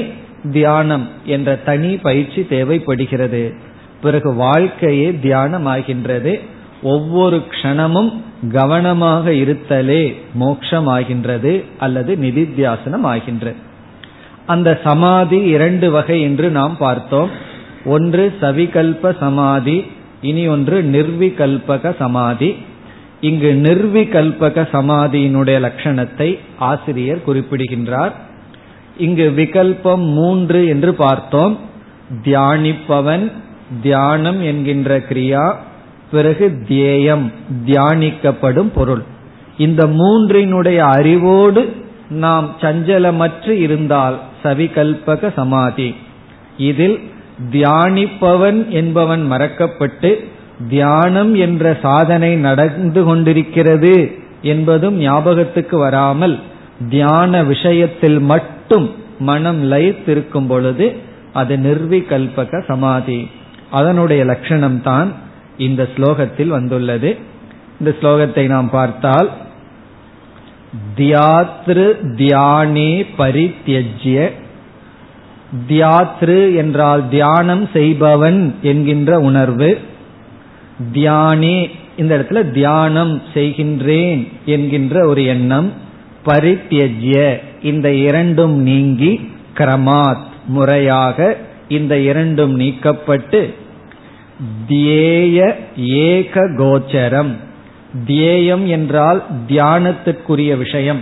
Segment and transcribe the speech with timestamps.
[0.52, 3.44] தியானம் என்ற தனி பயிற்சி தேவைப்படுகிறது.
[4.02, 6.40] பிறகு வாழ்க்கையே தியானம் ஆகின்றது
[6.84, 8.14] ஒவ்வொரு க்ஷணமும்
[8.52, 13.63] கவனமாக இருத்தலே மோட்சமாகின்றது அல்லது நிதித்தியாசனம் ஆகின்றது
[14.46, 17.30] அந்த சமாதி இரண்டு வகை என்று நாம் பார்த்தோம்.
[17.86, 19.86] ஒன்று சவிகல்ப சமாதி
[20.22, 22.56] இனி ஒன்று நிர்விகல்பக சமாதி.
[23.22, 28.14] இங்கு நிர்விகல்பக சமாதியினுடைய லட்சணத்தை ஆசிரியர் குறிப்பிடுகின்றார்.
[28.98, 31.60] இங்கு விகல்பம் மூன்று என்று பார்த்தோம்.
[32.24, 33.32] தியானிப்பவன்
[33.82, 35.54] தியானம் என்கின்ற கிரியா
[36.12, 37.32] பிறகு தியேயம்
[37.66, 39.04] தியானிக்கப்படும் பொருள்.
[39.58, 41.83] இந்த மூன்றினுடைய அறிவோடு
[42.14, 45.96] நாம் சஞ்சலமற்று இருந்தால் சவிகல்பக சமாதி.
[46.58, 47.00] இதில்
[47.52, 50.26] தியானிப்பவன் என்பவன் மறக்கப்பட்டு
[50.70, 54.12] தியானம் என்ற சாதனை நடந்து கொண்டிருக்கிறது
[54.42, 56.40] என்பதும் ஞாபகத்துக்கு வராமல்
[56.90, 60.96] தியான விஷயத்தில் மட்டும் மனம் லயித்திருக்கும் பொழுது
[61.34, 63.30] அது நிர்விகல்பக சமாதி.
[63.72, 65.12] அதனுடைய லட்சணம் தான்
[65.58, 67.18] இந்த ஸ்லோகத்தில் வந்துள்ளது.
[67.80, 69.30] இந்த ஸ்லோகத்தை நாம் பார்த்தால்
[70.98, 71.86] தியாத்ரு
[72.18, 74.32] தியானே பரித்தியஜ்ய.
[75.70, 79.80] தியாத்ரு என்றால் தியானம் செய்பவன் என்கின்ற உணர்வு.
[80.94, 85.72] தியானே இந்த இடத்துல தியானம் செய்கின்றேன் என்கின்ற ஒரு எண்ணம்.
[86.26, 91.38] பரித்தியஜ்ய இந்த இரண்டும் நீங்கி கிரமாத் முறையாக
[91.68, 93.54] இந்த இரண்டும் நீக்கப்பட்டு
[94.70, 97.36] தியேய ஏக கோச்சரம்.
[98.08, 101.02] தியேயம் என்றால் தியானத்திற்குரிய விஷயம்.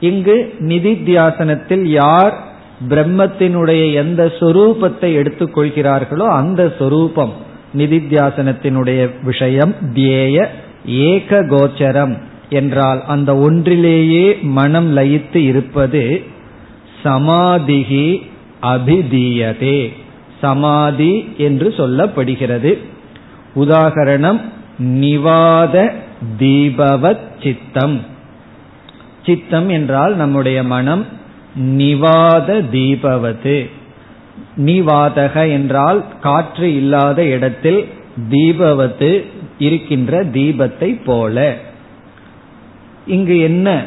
[0.00, 2.34] இங்கு நிதித்தியாசனத்தில் யார்
[2.88, 7.32] பிரம்மத்தினுடைய எந்த சொரூபத்தை எடுத்துக்கொள்கிறார்களோ அந்த சொரூபம்
[7.76, 10.46] நிதித்தியாசனத்தினுடைய விஷயம் தியேய
[10.86, 12.14] ஏக கோச்சரம்
[12.48, 16.22] என்றால் அந்த ஒன்றிலேயே மனம் லயித்து இருப்பது
[17.04, 18.30] சமாதிகி
[18.62, 19.92] அபிதீயதே.
[20.40, 22.78] சமாதி என்று சொல்லப்படுகிறது.
[23.56, 24.40] உதாகரணம்
[24.82, 25.92] நிவாத
[26.38, 28.00] தீபவத் சித்தம்.
[29.26, 31.06] சித்தம் என்றால் நம்முடைய மனம்
[31.60, 33.70] நிவாத தீபவது
[34.56, 37.88] நிவாதக என்றால் காற்று இல்லாத இடத்தில்
[38.30, 39.24] தீபவத்து
[39.58, 41.56] இருக்கின்ற தீபத்தை போல.
[43.06, 43.84] இங்கு என்ன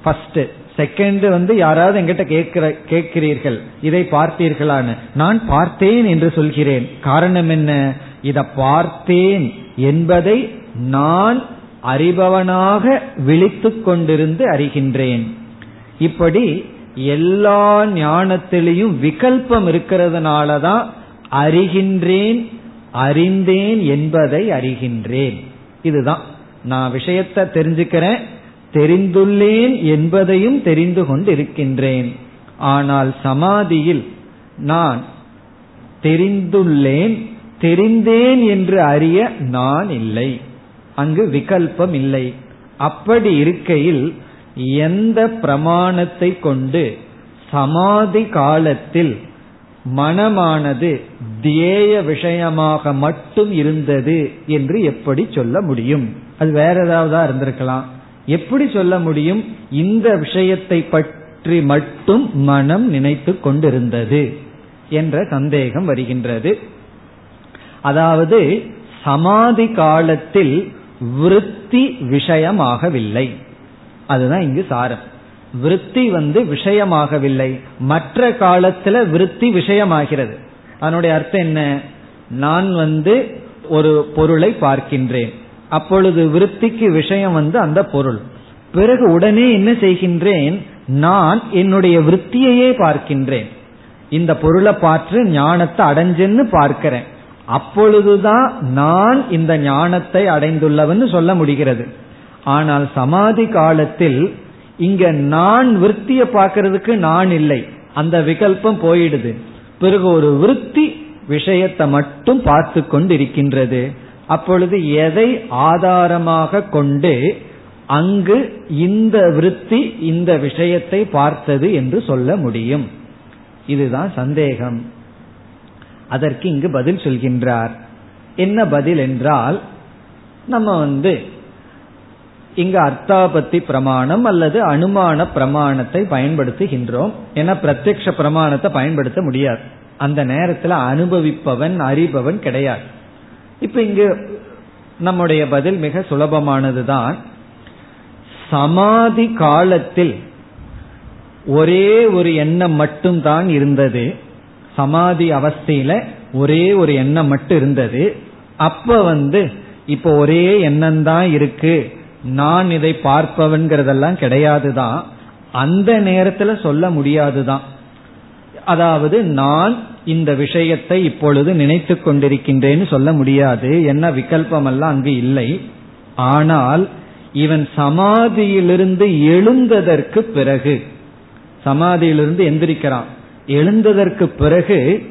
[0.02, 0.38] ஃபர்ஸ்ட்
[0.76, 4.96] செகண்ட் வந்து யாராவது எங்கிட்ட கேட்கிற கேட்கிறீர்கள் இதை பார்த்தீர்களான்னு.
[5.14, 6.90] நான் பார்த்தேன் என்று சொல்கிறேன்.
[7.00, 7.92] காரணம் என்ன?
[8.22, 11.44] இதை பார்த்தேன் என்பதை நான்
[11.86, 15.26] அறிபவனாக விழித்துக் கொண்டிருந்து அறிகின்றேன்.
[15.98, 16.64] இப்படி
[16.94, 20.84] எல்லா ஞானத்திலையும் விகல்பம் இருக்கிறதுனாலதான்
[21.32, 22.52] அறிகின்றேன்
[22.92, 25.44] அறிந்தேன் என்பதை அறிகின்றேன்.
[25.82, 26.20] இதுதான்.
[26.64, 28.20] நான் விஷயத்தை தெரிஞ்சுக்கிறேன்
[28.72, 32.16] தெரிந்துள்ளேன் என்பதையும் தெரிந்து கொண்டு இருக்கின்றேன்
[32.58, 34.08] ஆனால் சமாதியில்
[34.58, 35.04] நான்
[36.02, 37.26] தெரிந்துள்ளேன்
[37.60, 40.40] தெரிந்தேன் என்று அறிய நான் இல்லை.
[40.96, 42.24] அங்கு விகல்பம் இல்லை
[42.78, 44.04] அப்படி இருக்கையில்
[44.80, 46.84] எந்த பிரமாணத்தை கொண்டு
[47.50, 49.14] சமாதி காலத்தில்
[49.96, 50.90] மனமானது
[51.42, 56.06] தியேய விஷயமாக மட்டும் இருந்தது என்று எப்படி சொல்ல முடியும்?
[56.38, 57.84] அது வேற ஏதாவது இருந்திருக்கலாம்.
[58.36, 59.42] எப்படி சொல்ல முடியும்?
[59.70, 64.22] இந்த விஷயத்தை பற்றி மட்டும் மனம் நினைத்து கொண்டிருந்தது
[64.90, 66.52] என்ற சந்தேகம் வருகின்றது.
[67.82, 68.40] அதாவது
[69.04, 70.56] சமாதி காலத்தில்
[71.00, 73.30] விருத்தி விஷயமாகவில்லை.
[74.06, 75.14] அதுதான் இங்கு சாரம்.
[75.60, 77.60] விருத்தி வந்து விஷயமாகவில்லை.
[77.78, 80.36] மற்ற காலத்துல விருத்தி விஷயமாகிறது.
[80.80, 81.80] அதனுடைய அர்த்தம் என்ன?
[82.30, 85.34] நான் வந்து ஒரு பொருளை பார்க்கின்றேன்.
[85.68, 88.18] அப்பொழுது விருத்திக்கு விஷயம் வந்து அந்த பொருள்.
[88.72, 90.60] பிறகு உடனே என்ன செய்கின்றேன்?
[90.86, 93.46] நான் என்னுடைய விருத்தியையே பார்க்கின்றேன்.
[94.10, 97.14] இந்த பொருளை பார்த்து ஞானத்தை அடைஞ்சேன்னு பார்க்கிறேன்.
[97.46, 101.86] அப்பொழுதுதான் நான் இந்த ஞானத்தை அடைந்துள்ளவன் சொல்ல முடிகிறது.
[102.44, 104.34] ஆனால் சமாதி காலத்தில்
[104.78, 107.64] இங்க நான் விற்த்திய பார்க்கறதுக்கு நான் இல்லை.
[107.94, 109.34] அந்த விகல்பம் போயிடுது.
[109.78, 113.90] பிறகு ஒரு விற்பி விஷயத்தை மட்டும் பார்த்து கொண்டு இருக்கின்றது
[114.26, 117.36] அப்பொழுது எதை ஆதாரமாக கொண்டு
[117.86, 122.86] அங்கு இந்த விற்பி இந்த விஷயத்தை பார்த்தது என்று சொல்ல முடியும்.
[123.66, 124.84] இதுதான் சந்தேகம்.
[126.08, 127.70] அதற்கு இங்கு பதில் சொல்கின்றார்.
[128.36, 129.60] என்ன பதில் என்றால்
[130.46, 131.20] நம்ம வந்து
[132.54, 137.12] இங்கு அர்த்தாபத்தி பிரமாணம் அல்லது அனுமான பிரமாணத்தை பயன்படுத்துகின்றோம்.
[137.34, 139.58] என பிரத்யக்ஷ பிரமாணத்தை பயன்படுத்த முடியாது.
[139.98, 142.82] அந்த நேரத்தில் அனுபவிப்பவன் அறிபவன் கிடையாது.
[143.60, 144.40] இப்ப இங்கு
[145.00, 147.14] நம்முடைய பதில் மிக சுலபமானதுதான்.
[148.50, 150.14] சமாதி காலத்தில்
[151.46, 154.14] ஒரே ஒரு எண்ணம் மட்டும்தான் இருந்தது.
[154.76, 158.16] சமாதி அவஸ்தையில ஒரே ஒரு எண்ணம் மட்டும் இருந்தது.
[158.56, 159.50] அப்ப வந்து
[159.86, 161.92] இப்ப ஒரே எண்ணம் தான் இருக்கு.
[162.24, 165.00] நான் இதை பார்ப்பவன்கிறதெல்லாம் கிடையாதுதான்.
[165.52, 167.60] அந்த நேரத்துல சொல்ல முடியாதுதான்.
[168.64, 173.84] அதாவது நான் இந்த விஷயத்தை இப்பொழுது நினைத்து கொண்டிருக்கின்றேன்னு சொல்ல முடியாது.
[173.84, 175.60] என்ன விகல்பம் எல்லாம் அங்கு இல்லை.
[176.14, 176.88] ஆனால்
[177.32, 180.82] இவன் சமாதியிலிருந்து எழுந்ததற்கு பிறகு
[181.64, 183.08] சமாதியிலிருந்து எந்திரிக்கிறான்.
[183.46, 185.06] எழுந்ததற்கு பிறகு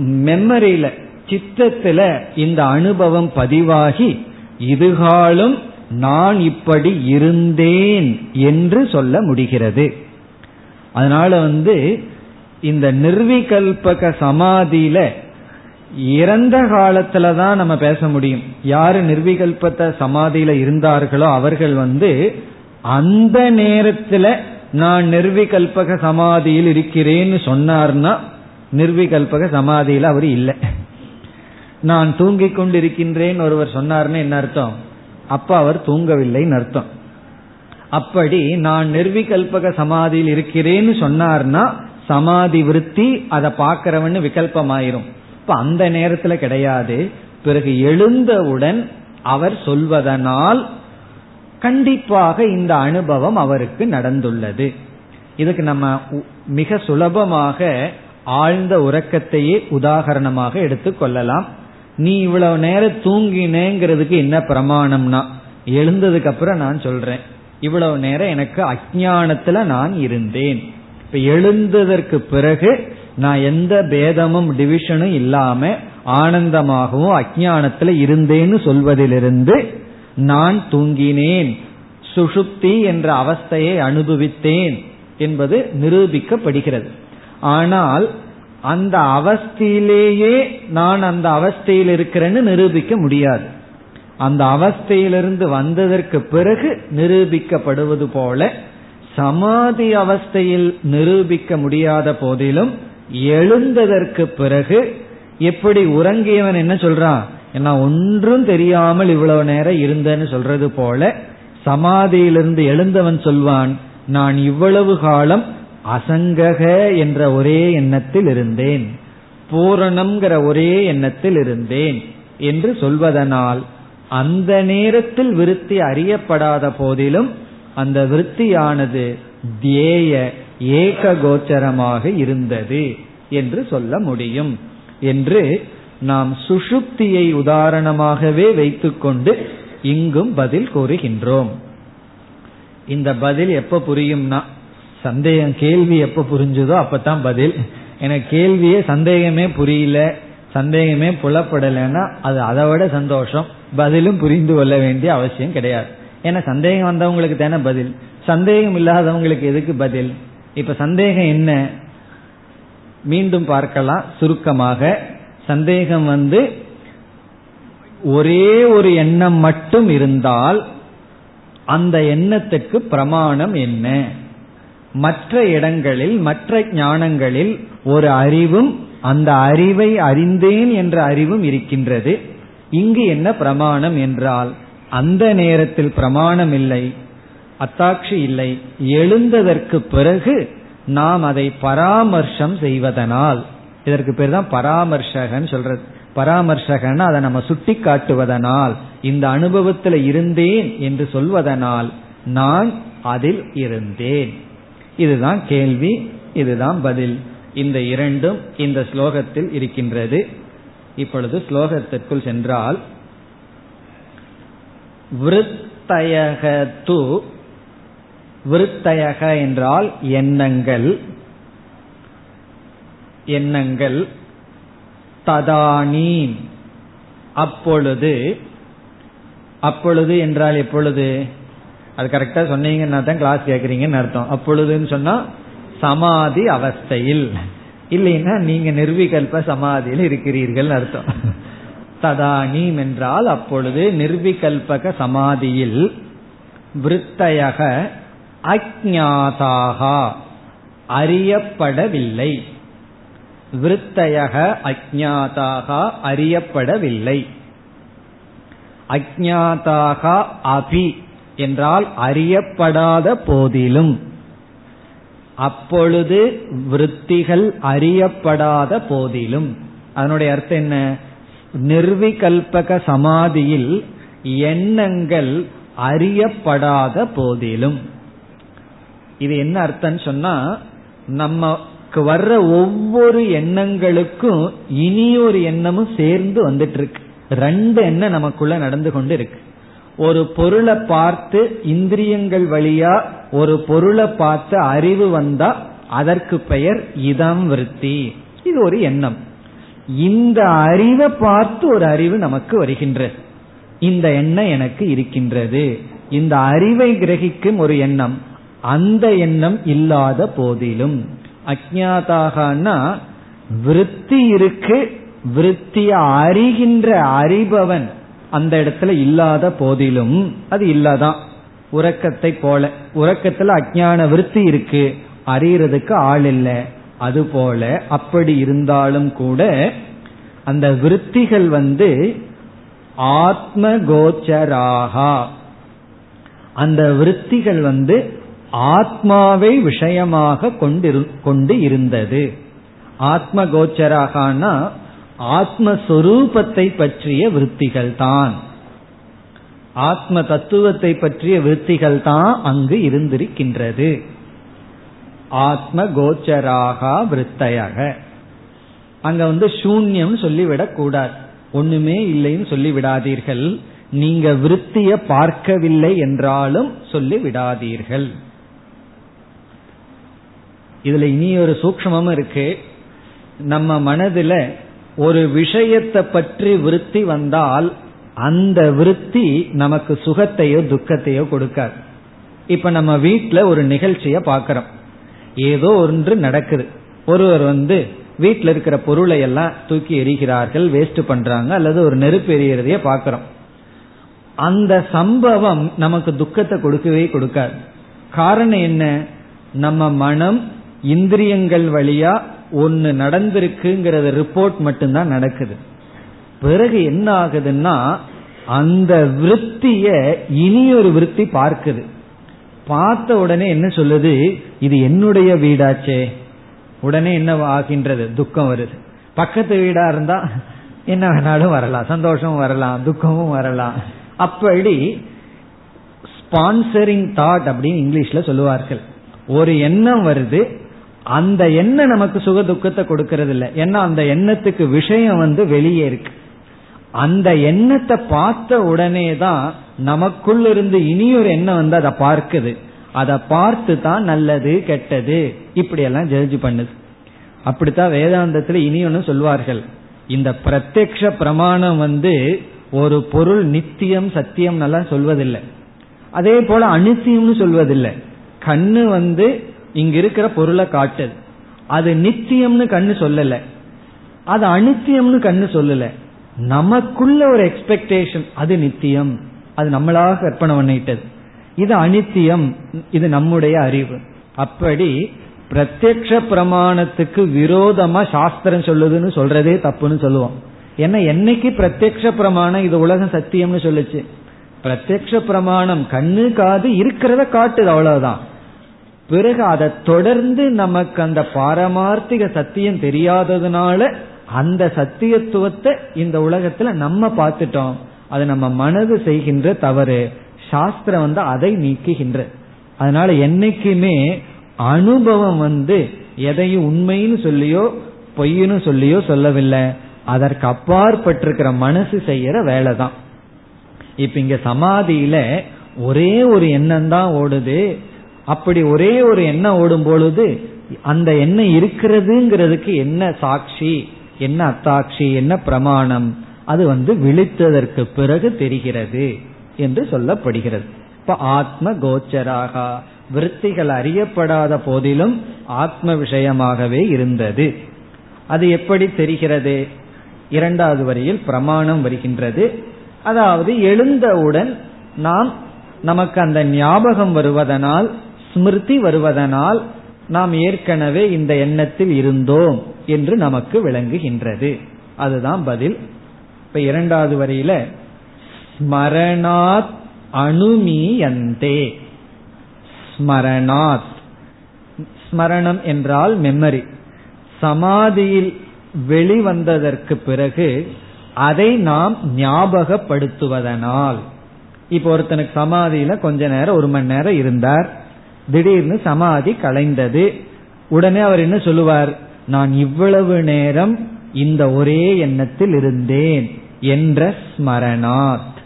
[0.00, 0.92] மெமரியில
[1.28, 4.26] சித்தத்துல இந்த அனுபவம் பதிவாகி
[4.58, 5.58] இதுகாலும்
[5.90, 9.94] நான் இப்படி இருந்தேன் என்று சொல்ல முடிகிறது.
[10.92, 12.00] அதனால வந்து
[12.60, 15.06] இந்த நிர்விகல்பக சமாதியில
[15.96, 18.42] இறந்த காலத்துல தான் நம்ம பேச முடியும்.
[18.62, 22.34] யாரு நிர்விகல்பத்த சமாதியில இருந்தார்களோ அவர்கள் வந்து
[22.82, 24.36] அந்த நேரத்துல
[24.72, 28.16] நான் நிர்விகல்பக சமாதியில் இருக்கிறேன்னு சொன்னார்னா
[28.76, 30.54] நிர்விகல்பக சமாதியில் அவர் இல்லை.
[31.80, 34.72] நான் தூங்கிக் கொண்டிருக்கின்றேன் ஒருவர் சொன்னார்னு என்ன அர்த்தம்?
[35.28, 36.84] அப்ப அவர் தூங்கவில்லைன்னு அர்த்தம்.
[37.90, 41.70] அப்படி நான் நிர்விகல்பக சமாதியில் இருக்கிறேன்னு சொன்னார்னா
[42.06, 45.06] சமாதி விருத்தி அதை பார்க்கிறவன்னு விகல்பமாயிரும்.
[45.32, 47.10] இப்ப அந்த நேரத்துல கிடையாது.
[47.44, 48.90] பிறகு எழுந்தவுடன்
[49.22, 50.66] அவர் சொல்வதனால்
[51.58, 54.74] கண்டிப்பாக இந்த அனுபவம் அவருக்கு நடந்துள்ளது.
[55.36, 56.00] இதுக்கு நம்ம
[56.46, 57.90] மிக சுலபமாக
[58.24, 61.44] ஆழ்ந்த உறக்கத்தையே உதாகரணமாக எடுத்துக்கொள்ளலாம்
[61.96, 65.24] நீ இவ்வளவு நேரம் தூங்கினேங்கிறதுக்கு என்ன பிரமாணம்னா?
[65.66, 67.18] எழுந்ததுக்கு அப்புறம் நான் சொல்றேன்.
[67.60, 70.74] இவ்வளவு நேரம் எனக்கு அஜானத்துல நான் இருந்தேன்.
[71.00, 75.74] இப்ப எழுந்ததற்கு பிறகு நான் எந்த பேதமும் டிவிஷனும் இல்லாம
[76.06, 79.86] ஆனந்தமாகவும் அஜானத்துல இருந்தேன்னு சொல்வதிலிருந்து
[80.18, 81.56] நான் தூங்கினேன்
[82.14, 84.84] சுஷுப்தி என்ற அவஸ்தையை அனுபவித்தேன்
[85.18, 86.88] என்பது நிரூபிக்கப்படுகிறது.
[87.40, 88.10] ஆனால்
[88.60, 93.42] அந்த அவஸ்தையிலேயே நான் அந்த அவஸ்தையில் இருக்கிறேன்னு நிரூபிக்க முடியாது.
[94.18, 98.52] அந்த அவஸ்தையிலிருந்து வந்ததற்கு பிறகு நிரூபிக்கப்படுவது போல
[99.16, 102.72] சமாதி அவஸ்தையில் நிரூபிக்க முடியாத போதிலும்
[103.12, 104.96] எழுந்ததற்கு பிறகு
[105.38, 107.22] எப்படி உறங்கியவன் என்ன சொல்றான்?
[107.56, 111.14] நான் ஒன்றும் தெரியாமல் இவ்வளவு நேரம் இருந்தேன்னு சொல்றது போல
[111.66, 113.72] சமாதியிலிருந்து எழுந்தவன் சொல்வான்
[114.06, 115.44] நான் இவ்வளவு காலம்
[115.88, 116.62] அசங்கக
[116.96, 118.86] என்ற ஒரே எண்ணத்தில் இருந்தேன்
[119.50, 121.98] பூரணம்ங்கிற ஒரே எண்ணத்தில் இருந்தேன்
[122.38, 123.60] என்று சொல்வதனால்
[124.08, 127.28] அந்த நேரத்தில் விருத்தி அறியப்படாத போதிலும்
[127.74, 129.06] அந்த விருத்தியானது
[129.62, 130.12] தியேய
[130.58, 132.84] ஏக கோச்சரமாக இருந்தது
[133.30, 134.52] என்று சொல்ல முடியும்
[135.00, 135.42] என்று
[136.00, 139.50] நாம் சுஷுப்தியை உதாரணமாகவே வைத்துக்கொண்டு
[139.82, 141.48] இங்கும் பதில் கூறுகின்றோம்.
[142.88, 144.42] இந்த பதில் எப்ப புரியும்னா
[145.02, 147.54] சந்தேகம் கேள்வி எப்ப புரிஞ்சுதோ அப்பதான் பதில்.
[148.00, 150.14] எனக்கு கேள்வியே சந்தேகமே புரியல
[150.52, 153.46] சந்தேகமே புலப்படலைன்னா அது அதை விட சந்தோஷம்.
[153.76, 155.86] பதிலும் புரிந்து கொள்ள வேண்டிய அவசியம் கிடையாது.
[156.22, 157.94] ஏன்னா சந்தேகம் வந்தவங்களுக்கு தானே பதில்.
[158.26, 160.12] சந்தேகம் இல்லாதவங்களுக்கு எதுக்கு பதில்?
[160.54, 161.66] இப்ப சந்தேகம் என்ன?
[163.04, 164.04] மீண்டும் பார்க்கலாம்.
[164.18, 165.06] சுருக்கமாக
[165.48, 166.40] சந்தேகம் வந்து
[168.16, 170.58] ஒரே ஒரு எண்ணம் மட்டும் இருந்தால்
[171.76, 173.86] அந்த எண்ணத்துக்கு பிரமாணம் என்ன?
[174.92, 182.12] மற்ற இடங்களில் மற்ற ஞானங்களில் ஒரு அறிவும் அந்த அறிவை அறிந்தேன் என்ற அறிவும் இருக்கின்றது.
[182.70, 184.50] இங்கு என்ன பிரமாணம் என்றால்
[184.90, 186.82] அந்த நேரத்தில் பிரமாணம் இல்லை
[187.60, 188.50] அத்தாட்சி இல்லை
[188.98, 190.36] எழுந்ததற்கு பிறகு
[190.98, 193.40] நாம் அதை பராமர்சம் செய்வதனால்.
[193.88, 195.82] இதற்கு பேர் தான் பராமர்ஷகன்னு சொல்றது.
[196.16, 201.88] பராமர்சகன் அதை நம்ம சுட்டி காட்டுவதனால் இந்த அனுபவத்தில் இருந்தேன் என்று சொல்வதனால்
[202.38, 202.70] நான்
[203.14, 204.30] அதில் இருந்தேன்.
[204.96, 205.92] இதுதான் கேள்வி
[206.34, 207.16] இதுதான் பதில்.
[207.54, 210.20] இந்த இரண்டும் இந்த ஸ்லோகத்தில் இருக்கின்றது.
[210.96, 212.78] இப்பொழுது ஸ்லோகத்திற்குள் சென்றால்
[215.24, 216.42] விருத்தயக
[216.86, 216.98] து
[218.50, 219.88] விருத்தயக என்றால்
[220.20, 220.88] எண்ணங்கள்.
[223.28, 223.98] எண்ணங்கள்
[225.26, 226.36] ததானீன்
[227.34, 228.12] அப்பொழுது
[229.60, 231.06] அப்பொழுது என்றால் எப்பொழுது?
[231.96, 234.28] அது கரெக்டா சொன்னீங்கன்னா தான் கிளாஸ் கேட்குறீங்கன்னு அர்த்தம்.
[234.34, 235.14] அப்பொழுதுன்னு சொன்னா
[235.80, 237.26] சமாதி அவஸ்தையில்.
[237.90, 241.08] இல்லைன்னா நீங்க நிர்விகல்ப சமாதியில் இருக்கிறீர்கள் அர்த்தம்.
[242.02, 245.80] ததானீம் என்றால் அப்பொழுது நிர்விகல்பக சமாதியில்
[246.84, 247.60] விருத்தையக
[248.54, 249.80] அஜாதாக
[250.88, 252.32] அறியப்படவில்லை.
[253.52, 257.26] விருத்தயக அஜாதாக அறியப்படவில்லை.
[258.88, 260.96] அஜாதாக அபி
[261.36, 264.00] என்றால் அறியப்படாத போதிலும்.
[265.34, 269.56] அப்பொழுது விருத்திகள் அறியப்படாத போதிலும்.
[269.94, 270.96] அதனுடைய அர்த்தம் என்ன?
[271.68, 273.84] நிர்விகல்பக சமாதியில்
[274.22, 275.46] எண்ணங்கள்
[275.88, 277.78] அறியப்படாத போதிலும்.
[279.18, 280.58] இது என்ன அர்த்தம் சொன்னா
[281.06, 281.58] நம்ம
[281.94, 289.38] வர்ற ஒவ்வொரு எண்ணங்களுக்கும் இனி ஒரு எண்ணமும் சேர்ந்து வந்துட்டு இருக்கு ரெண்டு எண்ணம் நமக்குள்ள நடந்து கொண்டு இருக்கு
[289.96, 298.14] ஒரு பொருளை பார்த்து இந்திரியங்கள் வழியா ஒரு பொருளை பார்த்து அறிவு வந்தா அதற்கு பெயர் இதம் விருத்தி.
[298.44, 299.16] இது ஒரு எண்ணம்.
[299.96, 303.12] இந்த அறிவை பார்த்து ஒரு அறிவு நமக்கு வருகின்றது
[303.78, 305.78] இந்த எண்ணம் எனக்கு இருக்கின்றது.
[306.10, 308.18] இந்த அறிவை கிரகிக்கும் ஒரு எண்ணம்
[308.60, 311.04] அந்த எண்ணம் இல்லாத போதிலும்.
[311.48, 312.98] அஜாதாகனா
[313.62, 315.00] விருத்தி இருக்கு
[315.34, 317.90] விருத்திய அறிகின்ற அறிபவன்
[318.30, 321.14] அந்த இடத்துல இல்லாத போதிலும் அது இல்லாதான்.
[321.70, 324.94] உறக்கத்தை போல உறக்கத்துல அஜான விருத்தி இருக்கு
[325.26, 329.72] அறியறதுக்கு ஆள் இல்லை அது போல அப்படி இருந்தாலும் கூட
[330.44, 332.16] அந்த விருத்திகள் வந்து
[332.96, 335.24] ஆத்ம கோச்சராகா
[336.54, 338.17] அந்த விருத்திகள் வந்து
[338.50, 340.50] ஆத்மாவை விஷயமாக
[341.22, 342.32] கொண்டு இருந்தது.
[342.98, 344.70] ஆத்ம கோச்சராகனா
[345.18, 348.34] ஆத்மஸ்வரூபத்தை பற்றிய விருத்திகள் தான்.
[349.74, 354.02] ஆத்ம தத்துவத்தை பற்றிய விருத்திகள் தான் அங்கு இருந்திருக்கின்றது.
[355.28, 357.94] ஆத்ம கோச்சராக விற்த்தையாக.
[359.02, 361.12] அங்க வந்து சூன்யம் சொல்லிவிடக் கூடாது.
[361.52, 368.10] ஒண்ணுமே இல்லைன்னு சொல்லி விடாதீர்கள் நீங்க விருத்திய பார்க்கவில்லை என்றாலும் சொல்லி விடாதீர்கள்
[370.82, 372.58] இதுல இனி ஒரு சூக்மமும் இருக்கு.
[373.38, 374.52] நம்ம மனதுல
[374.96, 377.72] ஒரு விஷயத்தை பற்றி விருத்தி வந்தால்
[378.14, 381.76] அந்த விருத்தி நமக்கு சுகத்தையோ துக்கத்தையோ கொடுக்காது.
[382.46, 384.68] இப்ப நம்ம வீட்டில் ஒரு நிகழ்ச்சியை பாக்கிறோம்
[385.34, 386.66] ஏதோ ஒன்று நடக்குது.
[387.06, 387.86] ஒருவர் வந்து
[388.18, 393.26] வீட்டில் இருக்கிற பொருளை எல்லாம் தூக்கி எரிகிறார்கள் வேஸ்ட் பண்றாங்க அல்லது ஒரு நெருப்பு எரியறதைய பாக்கிறோம்
[394.34, 397.56] அந்த சம்பவம் நமக்கு துக்கத்தை கொடுக்கவே கொடுக்காது.
[398.10, 399.04] காரணம் என்ன?
[399.52, 405.56] நம்ம மனம் இந்திரியங்கள் வழியா ஒன்னு நடந்திருக்குங்கிறத ரிப்போர்ட் மட்டும்தான் நடக்குது.
[406.40, 407.96] பிறகு என்ன ஆகுதுன்னா
[408.46, 411.84] அந்த விற்த்திய இனி ஒரு விற்பி பார்க்குது.
[412.66, 414.42] பார்த்த உடனே என்ன சொல்லுது?
[414.60, 416.04] இது என்னுடைய வீடாச்சே.
[416.80, 418.14] உடனே என்ன ஆகின்றது?
[418.14, 418.78] துக்கம் வருது.
[419.14, 420.28] பக்கத்து வீடா இருந்தா
[420.86, 421.84] என்ன வேணாலும் வரலாம்.
[421.88, 422.84] சந்தோஷமும் வரலாம்.
[422.84, 423.72] துக்கமும் வரலாம்.
[424.16, 425.04] அப்படி
[426.02, 428.80] ஸ்பான்சரிங் தாட் அப்படின்னு இங்கிலீஷ்ல சொல்லுவார்கள்.
[429.26, 430.66] ஒரு எண்ணம் வருது.
[431.16, 436.12] அந்த எண்ணம் நமக்கு சுக துக்கத்தை கொடுக்கறது இல்லை ஏன்னா அந்த எண்ணத்துக்கு விஷயம் வந்து வெளியே இருக்கு.
[437.04, 439.42] அந்த எண்ணத்தை பார்த்த உடனே தான்
[439.90, 442.52] நமக்குள்ள இருந்து இனியொரு எண்ணம் வந்து அதை பார்க்குது.
[442.92, 445.18] அதை பார்த்து தான் நல்லது கெட்டது
[445.54, 446.72] இப்படி எல்லாம் ஜட்ஜ் பண்ணுது.
[447.44, 449.60] அப்படித்தான் வேதாந்தத்துல இனி ஒன்று சொல்வார்கள்.
[450.16, 452.14] இந்த பிரத்யக்ஷ பிரமாணம் வந்து
[452.80, 455.40] ஒரு பொருள் நித்தியம் சத்தியம் நல்லா சொல்வதில்லை.
[456.10, 457.92] அதே போல அனித்தியம்னு சொல்வதில்லை.
[458.46, 459.26] கண்ணு வந்து
[459.72, 461.10] இங்க இருக்கிற பொருளை காட்டுது.
[461.66, 463.36] அது நித்தியம்னு கண்ணு சொல்லல.
[464.24, 465.90] அது அனித்தியம்னு கண்ணு சொல்லல.
[466.36, 469.20] நமக்குள்ள ஒரு எக்ஸ்பெக்டேஷன் அது நித்தியம்.
[469.54, 470.98] அது நம்மளாக கற்பனை பண்ணிட்டது.
[471.56, 472.54] இது அனித்தியம்
[472.90, 473.98] இது நம்முடைய அறிவு.
[474.36, 475.10] அப்படி
[475.52, 480.32] பிரத்யக்ஷ பிரமாணத்துக்கு விரோதமா சாஸ்திரம் சொல்லுதுன்னு சொல்றதே தப்புன்னு சொல்லுவோம்.
[480.76, 484.04] ஏன்னா என்னைக்கு பிரத்யக்ஷ பிரமாணம் இது உலகம் சத்தியம்னு சொல்லுச்சு?
[484.64, 488.18] பிரத்யக்ஷ பிரமாணம் கண்ணு காது இருக்கிறத காட்டுது அவ்வளவுதான்.
[489.08, 493.92] பிறகு அதை தொடர்ந்து நமக்கு அந்த பாரமார்த்திக சத்தியம் தெரியாததுனால
[494.34, 497.76] அந்த சத்தியத்துவத்தை இந்த உலகத்துல நம்ம பார்த்துட்டோம்.
[498.08, 500.12] அது நம்ம மனது செய்கின்ற தவறு.
[500.50, 502.26] சாஸ்திரம் வந்து அதை நீக்குகின்ற.
[502.78, 503.96] அதனால என்னைக்குமே
[504.56, 507.64] அனுபவம் வந்து எதையும் உண்மைன்னு சொல்லியோ
[508.16, 509.64] பொய்னு சொல்லியோ சொல்லவில்லை.
[510.04, 512.94] அதற்கு அப்பாற்பட்டிருக்கிற மனசு செய்யற வேலை தான்
[513.96, 515.42] இப்ப இங்க சமாதியில
[515.78, 517.60] ஒரே ஒரு எண்ணம் தான் ஓடுது.
[518.28, 520.26] அப்படி ஒரே ஒரு எண்ணம் ஓடும் பொழுது
[520.82, 523.74] அந்த எண்ணம் இருக்கிறதுங்கிறதுக்கு என்ன சாட்சி
[524.18, 526.08] என்ன அத்தாட்சி என்ன பிரமாணம்?
[526.44, 529.06] அது வந்து விழித்ததற்கு பிறகு தெரிகிறது
[529.56, 530.66] என்று சொல்லப்படுகிறது.
[531.00, 532.54] இப்ப ஆத்ம கோச்சராக
[533.10, 535.14] விற்த்திகள் அறியப்படாத போதிலும்
[535.46, 537.46] ஆத்ம விஷயமாகவே இருந்தது.
[538.26, 539.56] அது எப்படி தெரிகிறது?
[540.30, 542.44] இரண்டாவது வரியில் பிரமாணம் வருகின்றது.
[543.02, 544.50] அதாவது எழுந்தவுடன்
[544.96, 545.30] நாம்
[545.82, 547.88] நமக்கு அந்த ஞாபகம் வருவதனால்
[548.34, 549.60] ஸ்மிருதி வருவதனால்
[550.08, 554.60] நாம் ஏற்கனவே இந்த எண்ணத்தில் இருந்தோம் என்று நமக்கு விளங்குகின்றது.
[554.96, 555.78] அதுதான் பதில்.
[556.46, 557.64] இப்ப இரண்டாவது வரியில
[558.58, 559.66] ஸ்மரணாத்
[560.14, 561.78] அணுமீயந்தே.
[562.98, 563.88] ஸ்மரணாத்.
[565.12, 566.68] ஸ்மரணம் என்றால் மெமரி
[567.40, 568.40] சமாதியில்
[568.88, 570.72] வெளிவந்ததற்கு பிறகு
[571.14, 573.96] அதை நாம் ஞாபகப்படுத்துவதனால்.
[574.68, 577.77] இப்போ ஒருத்தனுக்கு சமாதியில கொஞ்ச நேரம் ஒரு மணி நேரம் இருந்தார்.
[578.30, 580.20] திடீர்னு சமாதி கலைந்தது.
[580.68, 581.98] உடனே அவர் என்ன சொல்லுவார்?
[582.26, 588.36] நான் இவ்வளவு நேரம் இந்த ஒரே எண்ணத்தில் இருந்தேன் என்ற ஸ்மரணாத்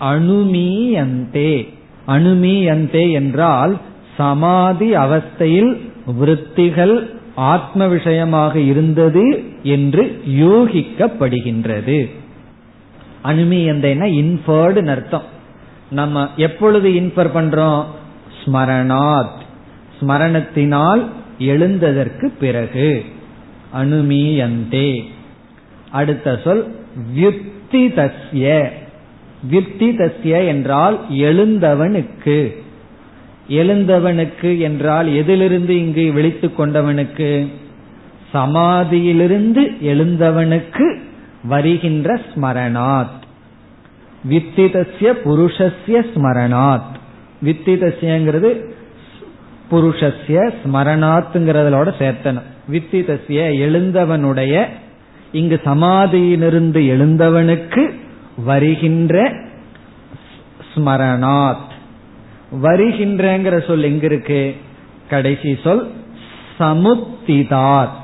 [0.00, 1.68] அணுமீயந்தே.
[2.08, 3.78] அணுமீயந்தே என்றால்
[4.16, 12.10] சமாதி அவஸ்தையில் விருத்திகள் ஆத்ம விஷயமாக இருந்தது என்று யூகிக்கப்படுகின்றது.
[13.24, 15.22] அணுமீயந்தேன்னா இன்ஃபர்டு அர்த்தம்.
[15.90, 17.84] நம்ம எப்பொழுது இன்ஃபர் பண்றோம்?
[18.44, 19.38] ஸ்மரணாத்.
[20.00, 21.06] ஸ்மரணத்தினால்
[21.38, 23.04] எழுந்ததற்கு பிறகு
[23.76, 25.04] அனுமீயந்தே.
[25.90, 26.74] அடுத்த சொல்
[27.16, 28.68] வியுக்தி தஸ்ய
[29.50, 32.56] வியுக்தி தஸ்ய என்றால் எழுந்தவனுக்கு.
[33.48, 37.46] எழுந்தவனுக்கு என்றால் எதிலிருந்து இங்கு விழித்து கொண்டவனுக்கு?
[38.34, 40.98] சமாதியிலிருந்து எழுந்தவனுக்கு
[41.44, 43.18] வருகின்ற ஸ்மரணாத்.
[44.30, 46.98] வித்திதஸ்ய புருஷஸ்ய ஸ்மரணாத்.
[47.44, 48.70] வித்திதசியங்கிறது
[49.70, 54.66] புருஷஸ்ய ஸ்மரணாத்துங்கிறதோட சேர்த்தனம் வித்திதசிய எழுந்தவனுடைய
[55.32, 57.94] இங்கு சமாதியிலிருந்து எழுந்தவனுக்கு
[58.44, 59.32] வருகின்ற
[60.74, 61.68] ஸ்மரணாத்.
[62.62, 64.56] வருகின்றங்கிற சொல் எங்க இருக்கு
[65.08, 65.90] கடைசி சொல்
[66.58, 67.98] சமுத்திதாத்.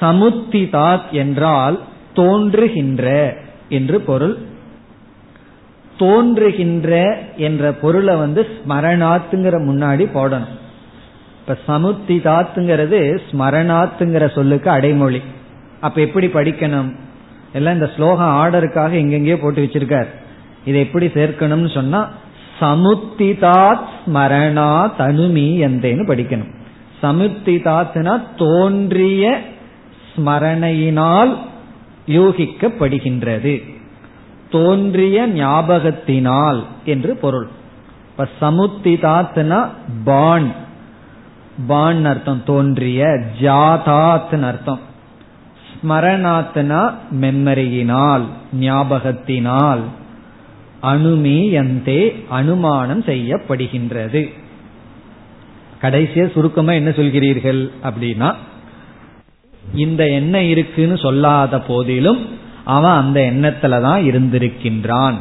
[0.00, 1.80] சமுத்திதாத் என்றால்
[2.14, 3.36] தோன்றுகின்ற
[3.68, 4.38] என்று பொருள்.
[5.98, 10.56] தோன்றுகின்ற என்ற பொருளை வந்து ஸ்மரணாத்துங்கிற முன்னாடி போடணும்.
[11.40, 15.22] இப்ப சமுத்திதாத்துங்கிறது ஸ்மரணாத்துங்கிற சொல்லுக்கு அடைமொழி.
[15.80, 16.96] அப்ப எப்படி படிக்கணும்?
[17.52, 20.06] எல்லாம் இந்த ஸ்லோகம் ஆர்டருக்காக எங்கெங்கேயோ போட்டு வச்சிருக்கார்.
[20.64, 22.10] இதை எப்படி சேர்க்கணும்னு சொன்னா
[22.60, 26.54] சமுத்திதாத் ஸ்மரணா தனுமீயந்தேன்னு படிக்கணும்.
[27.02, 29.40] சமுத்திதாத்னா தோன்றிய
[30.16, 31.36] ஸ்மரணையினால்
[32.06, 33.77] யூகிக்கப்படுகின்றது.
[34.50, 37.48] தோன்றிய ஞாபகத்தினால் என்று பொருள்.
[38.10, 39.68] இப்ப சமுத்திதாத்னா
[40.04, 40.52] பான்.
[41.66, 43.04] பான் அர்த்தம் தோன்றிய
[43.40, 44.80] ஜாதாத் அர்த்தம்.
[45.70, 48.22] ஸ்மரணாத்னா மெம்மரியினால்
[48.60, 49.80] ஞாபகத்தினால்
[50.82, 54.34] அணுமீயந்தே அனுமானம் செய்யப்படுகின்றது.
[55.82, 58.34] கடைசியா சுருக்கமா என்ன சொல்கிறீர்கள் அப்படின்னா
[59.74, 65.16] இந்த என்ன இருக்குன்னு சொல்லாத போதிலும் அவன் அந்த எண்ணத்துல தான் இருந்திருக்கின்றான்.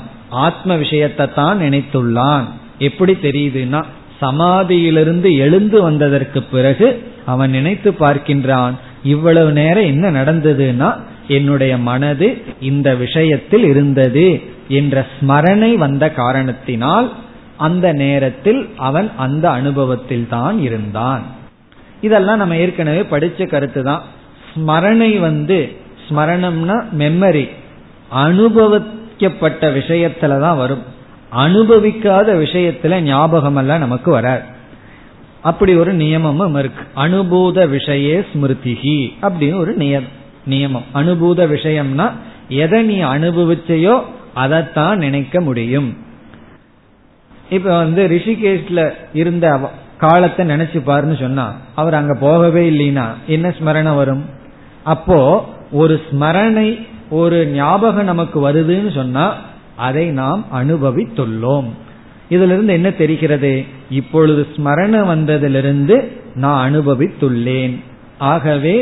[0.45, 2.45] ஆத்ம விஷயத்தை தான் நினைத்துள்ளான்.
[2.87, 3.81] எப்படி தெரியுதுன்னா
[4.21, 6.87] சமாதியிலிருந்து எழுந்து வந்ததற்கு பிறகு
[7.25, 8.75] அவன் நினைத்து பார்க்கின்றான்
[9.13, 10.89] இவ்வளவு நேரம் என்ன நடந்ததுன்னா
[11.27, 12.27] என்னுடைய மனது
[12.69, 14.27] இந்த விஷயத்தில் இருந்தது
[14.79, 17.07] என்ற ஸ்மரணை வந்த காரணத்தினால்
[17.67, 21.23] அந்த நேரத்தில் அவன் அந்த அனுபவத்தில் தான் இருந்தான்.
[22.01, 24.03] இதெல்லாம் நம்ம ஏற்கனவே படிச்ச கருத்து தான்.
[24.51, 25.59] ஸ்மரணை வந்து
[26.09, 27.49] ஸ்மரணம்னா மெமரி
[28.11, 30.83] அனுபவிக்கப்பட்ட விஷயத்துல தான் வரும்.
[31.35, 34.43] அனுபவிக்காத விஷயத்துல ஞாபகம் எல்லாம் நமக்கு வராது.
[35.41, 36.83] அப்படி ஒரு நியமமும் இருக்கு.
[36.95, 39.75] அனுபூத விஷயே ஸ்மிருதிகி அப்படின்னு ஒரு
[40.47, 40.87] நியமம்.
[40.93, 42.11] அனுபூத விஷயம்னா
[42.49, 44.01] எதை நீ அனுபவிச்சையோ
[44.33, 45.97] அதைத்தான் நினைக்க முடியும்.
[47.49, 54.25] இப்ப வந்து ரிஷிகேஷ்ல இருந்த காலத்தை நினைச்சு பாருன்னு சொன்னா அவர் அங்க போகவே இல்லைன்னா என்ன ஸ்மரணம் வரும்?
[54.87, 55.19] அப்போ
[55.71, 56.69] ஒரு ஸ்மரணை
[57.09, 59.25] ஒரு ஞாபகம் நமக்கு வருதுன்னு சொன்னா
[59.75, 61.67] அதை நாம் அனுபவித்துள்ளோம்.
[62.29, 63.63] இதுல இருந்து என்ன தெரிகிறது?
[63.89, 65.97] இப்பொழுது ஸ்மரண வந்ததிலிருந்து
[66.35, 67.75] நான் அனுபவித்துள்ளேன்.
[68.17, 68.75] ஆகவே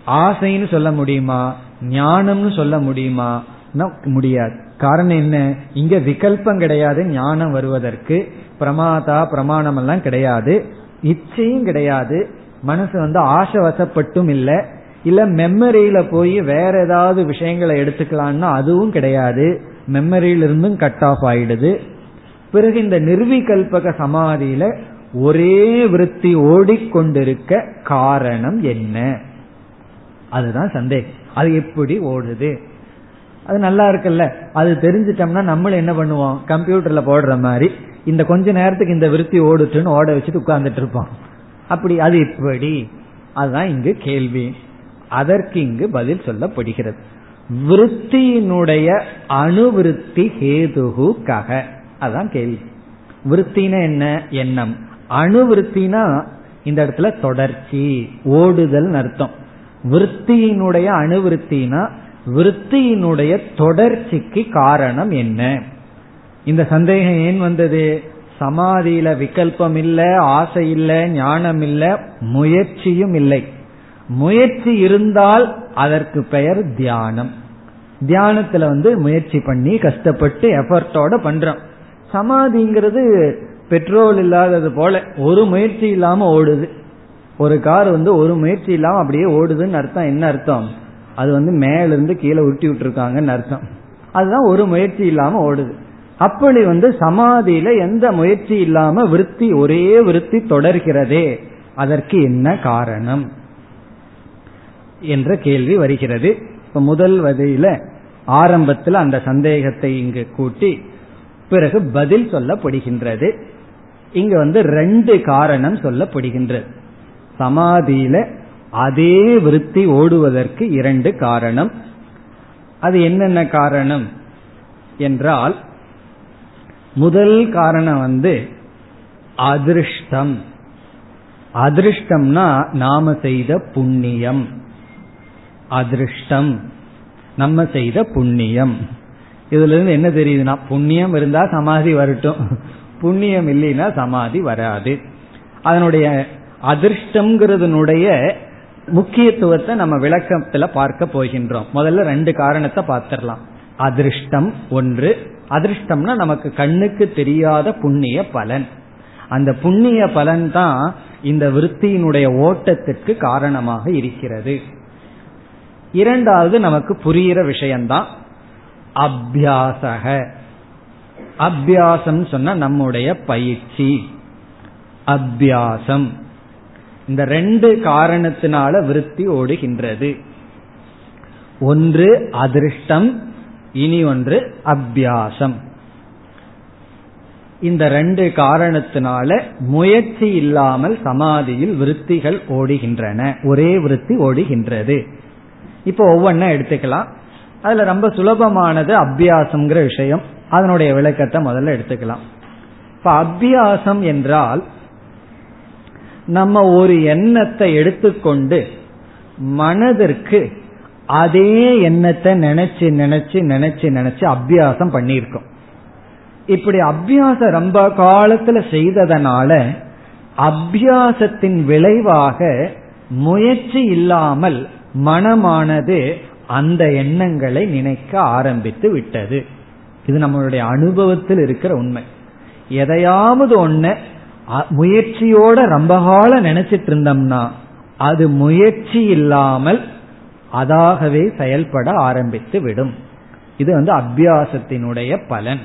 [0.07, 1.57] ஆசைன்னு சொல்ல முடியுமா?
[1.89, 3.45] ஞானம்னு சொல்ல முடியுமா?
[4.05, 4.53] முடியாது.
[4.79, 5.55] காரணம் என்ன?
[5.75, 8.33] இங்க விகல்பம் கிடையாது ஞானம் வருவதற்கு.
[8.61, 10.65] பிரமாதா பிரமாணம் எல்லாம் கிடையாது.
[11.03, 12.29] இச்சையும் கிடையாது.
[12.63, 14.55] மனசு வந்து ஆசை வசப்பட்டும் இல்லை.
[15.03, 19.77] இல்ல மெமரியில போய் வேற ஏதாவது விஷயங்களை எடுத்துக்கலாம்னா அதுவும் கிடையாது.
[19.93, 21.79] மெமரியிலிருந்தும் கட் ஆஃப் ஆயிடுது.
[22.53, 24.79] பிறகு இந்த நிர்விகல்பக சமாதியில
[25.13, 29.21] ஒரே விருத்தி ஓடிக்கொண்டிருக்க காரணம் என்ன?
[30.31, 31.11] அதுதான் சந்தேகம்.
[31.35, 32.59] அது எப்படி ஓடுது?
[33.47, 34.33] அது நல்லா இருக்குல்ல?
[34.53, 36.39] அது தெரிஞ்சிட்டோம்னா நம்மளும் என்ன பண்ணுவோம்?
[36.51, 37.71] கம்ப்யூட்டர்ல போடுற மாதிரி
[38.05, 41.09] இந்த கொஞ்ச நேரத்துக்கு இந்த விருத்தி ஓடுச்சுன்னு ஓட வச்சுட்டு உட்கார்ந்துட்டு இருப்போம்.
[41.69, 42.91] அப்படி அது இப்படி?
[43.35, 44.55] அதுதான் இங்கு கேள்வி.
[45.09, 46.97] அதற்கு இங்கு பதில் சொல்லப்படுகிறது.
[47.69, 51.63] விருத்தியினுடைய அணுவிருத்தி ஹேதுகு கக
[52.01, 52.59] அதான் கேள்வி.
[53.31, 54.23] விருத்தின என்ன?
[54.31, 54.77] எண்ணம்.
[55.11, 56.27] அணுவிருத்தினா
[56.65, 59.31] இந்த இடத்துல தொடர்ச்சி ஓடுதல் அர்த்தம்.
[59.91, 61.89] விருத்தியினுடைய அணுவிருத்தினா
[62.27, 65.63] விருத்தியினுடைய தொடர்ச்சிக்கு காரணம் என்ன?
[66.45, 68.03] இந்த சந்தேகம் ஏன் வந்தது?
[68.41, 73.45] சமாதியில விகல்பம் இல்ல ஆசை இல்ல ஞானம் இல்ல முயற்சியும் இல்லை.
[74.09, 77.31] முயற்சி இருந்தால் அதற்கு பெயர் தியானம்.
[78.07, 81.59] தியானத்துல வந்து முயற்சி பண்ணி கஷ்டப்பட்டு எஃபர்டோட பண்றோம்.
[82.13, 83.35] சமாதிங்கிறது
[83.69, 86.69] பெட்ரோல் இல்லாதது போல ஒரு முயற்சி இல்லாம ஓடுது.
[87.39, 90.69] ஒரு கார் வந்து ஒரு முயற்சி இல்லாம அப்படியே ஓடுதுன்னு அர்த்தம் என்ன அர்த்தம்?
[91.17, 93.61] அது வந்து மேல இருந்து கீழே உருட்டி விட்டுருக்காங்கன்னு அர்த்தம்.
[94.13, 95.73] அதுதான் ஒரு முயற்சி இல்லாம ஓடுது.
[96.19, 101.39] அப்படி வந்து சமாதியில எந்த முயற்சி இல்லாம விருத்தி ஒரே விருத்தி தொடர்கிறதே
[101.75, 103.31] அதற்கு என்ன காரணம்?
[105.01, 106.37] என்ற கேள்வி வருகிறது.
[106.67, 107.89] இப்ப முதல் வதையில
[108.25, 110.81] ஆரம்பத்தில் அந்த சந்தேகத்தை இங்கு கூட்டி
[111.49, 113.41] பிறகு பதில் சொல்லப்படுகின்றது.
[114.13, 116.65] இங்க வந்து ரெண்டு காரணம் சொல்லப்படுகின்றது.
[117.39, 118.37] சமாதியில
[118.71, 121.71] அதே விருத்தி ஓடுவதற்கு இரண்டு காரணம்.
[122.81, 124.09] அது என்னென்ன காரணம்
[124.99, 125.57] என்றால்
[126.95, 128.49] முதல் காரணம் வந்து
[129.37, 130.37] அதிருஷ்டம்.
[131.55, 134.49] அதிருஷ்டம்னா நாம செய்த புண்ணியம்.
[135.71, 136.61] அதிருஷ்டம்.
[137.37, 138.77] நம்ம செய்த புண்ணியம்.
[139.51, 142.59] இதுல இருந்து என்ன தெரியுதுன்னா புண்ணியம் இருந்தா சமாதி வரட்டும்.
[143.01, 144.99] புண்ணியம் இல்லைன்னா சமாதி வராது.
[145.63, 146.27] அதனுடைய
[146.63, 148.33] அதிர்ஷ்டம்ங்கிறதுனுடைய
[148.87, 151.65] முக்கியத்துவத்தை நம்ம விளக்கத்துல பார்க்க போகின்றோம்.
[151.75, 153.39] முதல்ல ரெண்டு காரணத்தை பார்த்திடலாம்.
[153.77, 155.37] அதிர்ஷ்டம் ஒன்று.
[155.51, 158.67] அதிர்ஷ்டம்னா நமக்கு கண்ணுக்கு தெரியாத புண்ணிய பலன்.
[159.29, 164.61] அந்த புண்ணிய பலன் தான் இந்த விருத்தியினுடைய ஓட்டத்திற்கு காரணமாக இருக்கிறது.
[165.93, 168.07] இரண்டாவது நமக்கு புரிகிற விஷயம்தான்
[168.95, 170.29] அபியாசக.
[171.39, 174.11] அபியாசம் சொன்ன நம்முடைய பயிற்சி.
[175.07, 176.07] அபியாசம்.
[177.09, 180.21] இந்த ரெண்டு காரணத்தினால விருத்தி ஓடுகின்றது.
[181.61, 183.33] ஒன்று அதிர்ஷ்டம்
[183.73, 185.53] இனி ஒன்று அபியாசம்.
[187.61, 193.35] இந்த ரெண்டு காரணத்தினால முயற்சி இல்லாமல் சமாதியில் விருத்திகள் ஓடுகின்றன.
[193.43, 195.18] ஒரே விருத்தி ஓடுகின்றது.
[195.91, 197.09] இப்போ ஒவ்வொன்னா எடுத்துக்கலாம்.
[197.63, 200.23] அதுல ரொம்ப சுலபமானது அபியாசம்ங்கிற விஷயம்.
[200.51, 202.25] அதனுடைய விளக்கத்தை முதல்ல எடுத்துக்கலாம்.
[202.97, 204.63] இப்ப அபியாசம் என்றால்
[206.37, 208.59] நம்ம ஒரு எண்ணத்தை எடுத்துக்கொண்டு
[209.61, 210.41] மனதிற்கு
[211.21, 215.47] அதே எண்ணத்தை நினைச்சு நினைச்சு நினைச்சு நினைச்சு அபியாசம் பண்ணியிருக்கோம்.
[216.47, 219.61] இப்படி அபியாசம் ரொம்ப காலத்துல செய்ததனால
[220.49, 222.41] அபியாசத்தின் விளைவாக
[223.27, 224.59] முயற்சி இல்லாமல்
[224.95, 226.15] மனமானது
[226.47, 229.47] அந்த எண்ணங்களை நினைக்க ஆரம்பித்து விட்டது.
[230.07, 232.03] இது நம்மளுடைய அனுபவத்தில் இருக்கிற உண்மை.
[232.69, 233.95] எதையாவது ஒண்ண
[234.79, 237.49] முயற்சியோட ரொம்ப காலம் நினைச்சிட்டு இருந்தோம்னா
[237.99, 239.81] அது முயற்சி இல்லாமல்
[240.53, 242.95] அதாகவே செயல்பட ஆரம்பித்து விடும்.
[243.57, 245.61] இது வந்து அபியாசத்தினுடைய பலன்.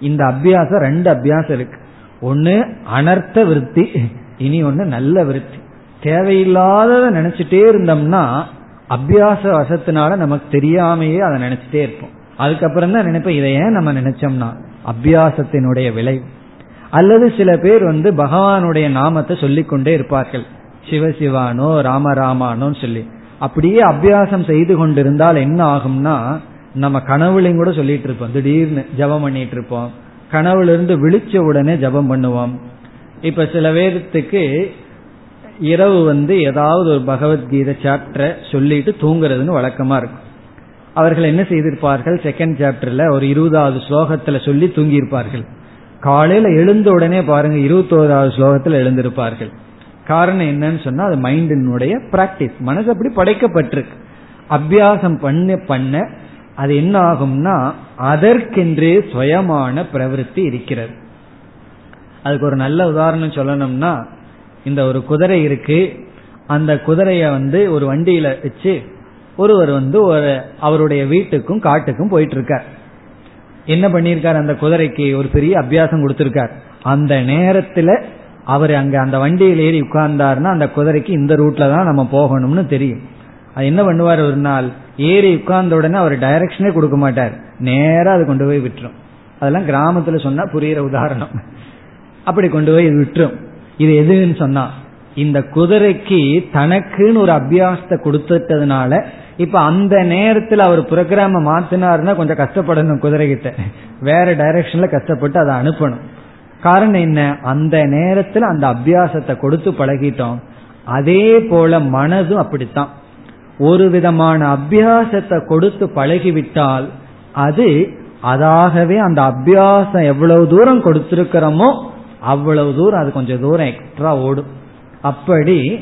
[0.00, 1.78] இந்த அபியாசம் ரெண்டு அபியாசம் இருக்கு.
[2.20, 2.66] ஒன்னு
[2.96, 3.90] அனர்த்த விருத்தி
[4.38, 5.58] இனி ஒன்னு நல்ல விருத்தி.
[6.06, 8.22] தேவையில்லாதத நினைச்சிட்டே இருந்தோம்னா
[8.94, 12.12] அபியாச வசத்தினால நமக்கு தெரியாமையே அதை நினைச்சிட்டே இருப்போம்.
[12.36, 14.48] அதுக்கப்புறம் தான் நினைப்போம் இதை ஏன் நம்ம நினைச்சோம்னா
[14.92, 16.24] அபியாசத்தினுடைய விளைவு.
[16.90, 20.44] அல்லது சில பேர் வந்து பகவானுடைய நாமத்தை சொல்லிக்கொண்டே இருப்பார்கள்.
[20.90, 23.02] சிவசிவானோ ராமராமானோன்னு சொல்லி.
[23.38, 26.16] அப்படியே அபியாசம் செய்து கொண்டிருந்தால் என்ன ஆகும்னா
[26.74, 28.32] நம்ம கனவுலையும் கூட சொல்லிட்டு இருப்போம்.
[28.32, 29.90] திடீர்னு ஜபம் பண்ணிட்டு இருப்போம்.
[30.32, 32.54] கனவுல இருந்து விழிச்ச உடனே ஜபம் பண்ணுவோம்.
[33.20, 34.42] இப்ப சில பேர்த்துக்கு
[35.60, 40.24] இரவு வந்து ஏதாவது ஒரு பகவத்கீதை சாப்டரை சொல்லிட்டு தூங்குறதுன்னு வழக்கமா இருக்கும்.
[40.94, 42.18] அவர்கள் என்ன செய்திருப்பார்கள்?
[42.22, 45.46] செகண்ட் சாப்டர்ல ஒரு இருபதாவது ஸ்லோகத்துல சொல்லி தூங்கியிருப்பார்கள்.
[46.00, 49.52] காலையில எழுந்த உடனே பாருங்க இருபத்தோராவது ஸ்லோகத்துல எழுந்திருப்பார்கள்.
[50.06, 53.94] காரணம் என்னன்னு சொன்னா அது மைண்டினுடைய பிராக்டிஸ் மனசு அப்படி படைக்கப்பட்டிருக்கு.
[54.50, 56.08] அபியாசம் பண்ண பண்ண
[56.54, 60.90] அது என்ன ஆகும்னா அதற்கென்றே சுயமான பிரவருத்தி இருக்கிறது.
[62.22, 64.06] அதுக்கு ஒரு நல்ல உதாரணம் சொல்லணும்னா
[64.66, 65.78] இந்த ஒரு குதிரை இருக்கு.
[66.46, 68.74] அந்த குதிரைய வந்து ஒரு வண்டியில வச்சு
[69.36, 72.66] ஒருவர் வந்து ஒரு அவருடைய வீட்டுக்கும் காட்டுக்கும் போயிட்டு இருக்கார்
[73.64, 74.42] என்ன பண்ணியிருக்கார்?
[74.42, 76.52] அந்த குதிரைக்கு ஒரு பெரிய அபியாசம் கொடுத்திருக்கார்.
[76.82, 78.02] அந்த நேரத்துல
[78.44, 83.00] அவர் அங்க அந்த வண்டியில் ஏறி உட்கார்ந்தாருன்னா அந்த குதிரைக்கு இந்த ரூட்ல தான் நம்ம போகணும்னு தெரியும்.
[83.54, 84.22] அது என்ன பண்ணுவார்?
[84.26, 87.34] ஒரு நாள் ஏறி உட்கார்ந்த உடனே அவர் டைரக்ஷனே கொடுக்க மாட்டார்.
[87.58, 88.96] நேரா அது கொண்டு போய் விட்டுரும்.
[89.40, 91.34] அதெல்லாம் கிராமத்துல சொன்னா புரியுற உதாரணம்.
[92.24, 93.36] அப்படி கொண்டு போய் விட்டுரும்.
[93.76, 94.70] இது எதுன்னு சொன்னா
[95.14, 99.04] இந்த குதிரைக்கு தனக்குன்னு ஒரு அபியாசத்தை கொடுத்துட்டதுனால
[99.36, 103.54] இப்ப அந்த நேரத்தில் அவர் புரோகிராம மாத்தினாருன்னா கொஞ்சம் கஷ்டப்படணும் குதிரை கிட்ட
[104.00, 106.04] வேற டைரக்ஷன்ல கஷ்டப்பட்டு அதை அனுப்பணும்.
[106.62, 107.36] காரணம் என்ன?
[107.42, 110.40] அந்த நேரத்தில் அந்த அபியாசத்தை கொடுத்து பழகிட்டோம்.
[110.84, 112.88] அதே போல மனதும் அப்படித்தான்.
[113.58, 116.88] ஒரு விதமான அபியாசத்தை கொடுத்து பழகிவிட்டால்
[117.32, 117.88] அது
[118.22, 124.46] அதாகவே அந்த அபியாசம் எவ்வளவு தூரம் கொடுத்திருக்கிறோமோ அவ்வளவு தூரம் அது கொஞ்சம் தூரம் எக்ஸ்ட்ரா ஓடும்.
[125.02, 125.80] அப்படி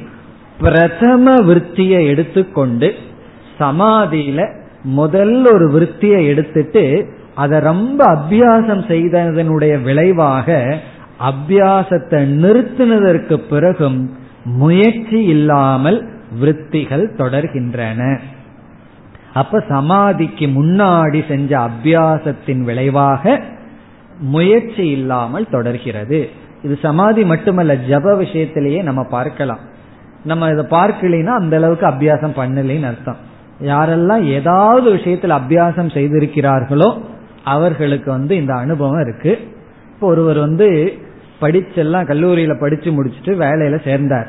[0.60, 2.94] பிரதம விற்த்தியை எடுத்துக்கொண்டு
[3.58, 4.48] சமாதியில
[4.82, 10.78] முதல் ஒரு விற்த்தியை எடுத்துட்டு அதை ரொம்ப அபியாசம் செய்ததனுடைய விளைவாக
[11.20, 16.08] அபியாசத்தை நிறுத்தினதற்கு பிறகும் முயற்சி இல்லாமல்
[16.40, 18.18] விற்த்திகள் தொடர்கின்றன.
[19.34, 23.40] அப்ப சமாதிக்கு முன்னாடி செஞ்ச அபியாசத்தின் விளைவாக
[24.24, 26.28] முயற்சி இல்லாமல் தொடர்கிறது.
[26.62, 29.58] இது சமாதி மட்டுமல்ல ஜப விஷயத்திலேயே நம்ம பார்க்கலாம்.
[30.24, 33.16] நம்ம இதை பார்க்கலைன்னா அந்த அளவுக்கு அபியாசம் பண்ணலைன்னு அர்த்தம்.
[33.62, 36.98] யாரெல்லாம் ஏதாவது விஷயத்தில் அபியாசம் செய்திருக்கிறார்களோ
[37.44, 39.38] அவர்களுக்கு வந்து இந்த அனுபவம் இருக்கு.
[39.94, 40.92] இப்போ ஒருவர் வந்து
[41.40, 44.28] படிச்செல்லாம் கல்லூரியில படிச்சு முடிச்சுட்டு வேலையில சேர்ந்தார்.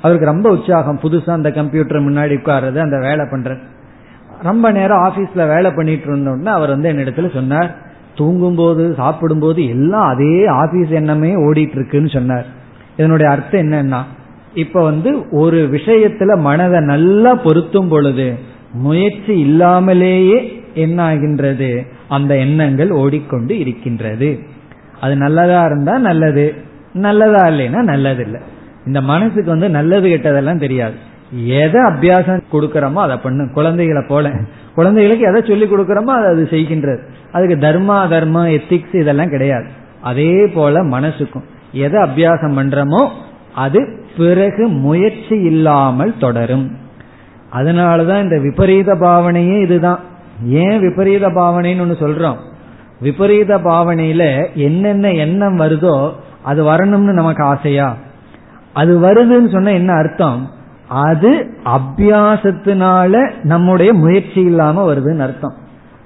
[0.00, 1.00] அவருக்கு ரொம்ப உற்சாகம்.
[1.02, 3.62] புதுசா அந்த கம்ப்யூட்டர் முன்னாடி உட்கார்றது அந்த வேலை பண்றது.
[4.42, 7.83] ரொம்ப நேரம் ஆபீஸ்ல வேலை பண்ணிட்டு இருந்தோம்னா அவர் வந்து என்னிடத்துல சொன்னார்
[8.16, 12.46] தூங்கும்போது சாப்பிடும்போது எல்லாம் அதே ஆபீஸ் எண்ணமே ஓடிட்டு இருக்குன்னு சொன்னார்.
[12.96, 14.00] இதனுடைய அர்த்தம் என்னன்னா
[14.54, 18.26] இப்ப வந்து ஒரு விஷயத்துல மனதை நல்லா பொருத்தும் பொழுது
[18.72, 20.38] முயற்சி இல்லாமலேயே
[20.74, 24.38] என்ன ஆகின்றது அந்த எண்ணங்கள் ஓடிக்கொண்டு இருக்கின்றது.
[25.00, 26.54] அது நல்லதா இருந்தா நல்லது
[26.92, 28.40] நல்லதா இல்லைன்னா நல்லது இல்லை
[28.86, 30.94] இந்த மனசுக்கு வந்து நல்லது கெட்டதெல்லாம் தெரியாது.
[31.34, 34.30] எதை அபியாசம் கொடுக்கறோமோ அதை பண்ணும் குழந்தைகளை போல.
[34.74, 36.98] குழந்தைகளுக்கு எதை சொல்லி கொடுக்கறோமோ அதை அது செய்கின்றது.
[37.32, 39.64] அதுக்கு தர்மா தர்மம் எத்திக்ஸ் இதெல்லாம் கிடையாது.
[40.00, 41.44] அதே போல மனசுக்கும்.
[41.72, 43.08] எதை அபியாசம் பண்றோமோ
[43.54, 46.70] அது பிறகு முயற்சி இல்லாமல் தொடரும்.
[47.52, 49.98] அதனாலதான் இந்த விபரீத பாவனையே இதுதான்.
[50.46, 52.36] ஏன் விபரீத பாவனைன்னு ஒன்று சொல்றோம்.
[53.00, 56.12] விபரீத பாவனையில என்னென்ன எண்ணம் வருதோ
[56.42, 57.96] அது வரணும்னு நமக்கு ஆசையா?
[58.72, 60.50] அது வருதுன்னு சொன்ன என்ன அர்த்தம்?
[60.94, 65.54] அது அபியாசத்தினால நம்முடைய முயற்சி இல்லாம வருதுன்னு அர்த்தம்.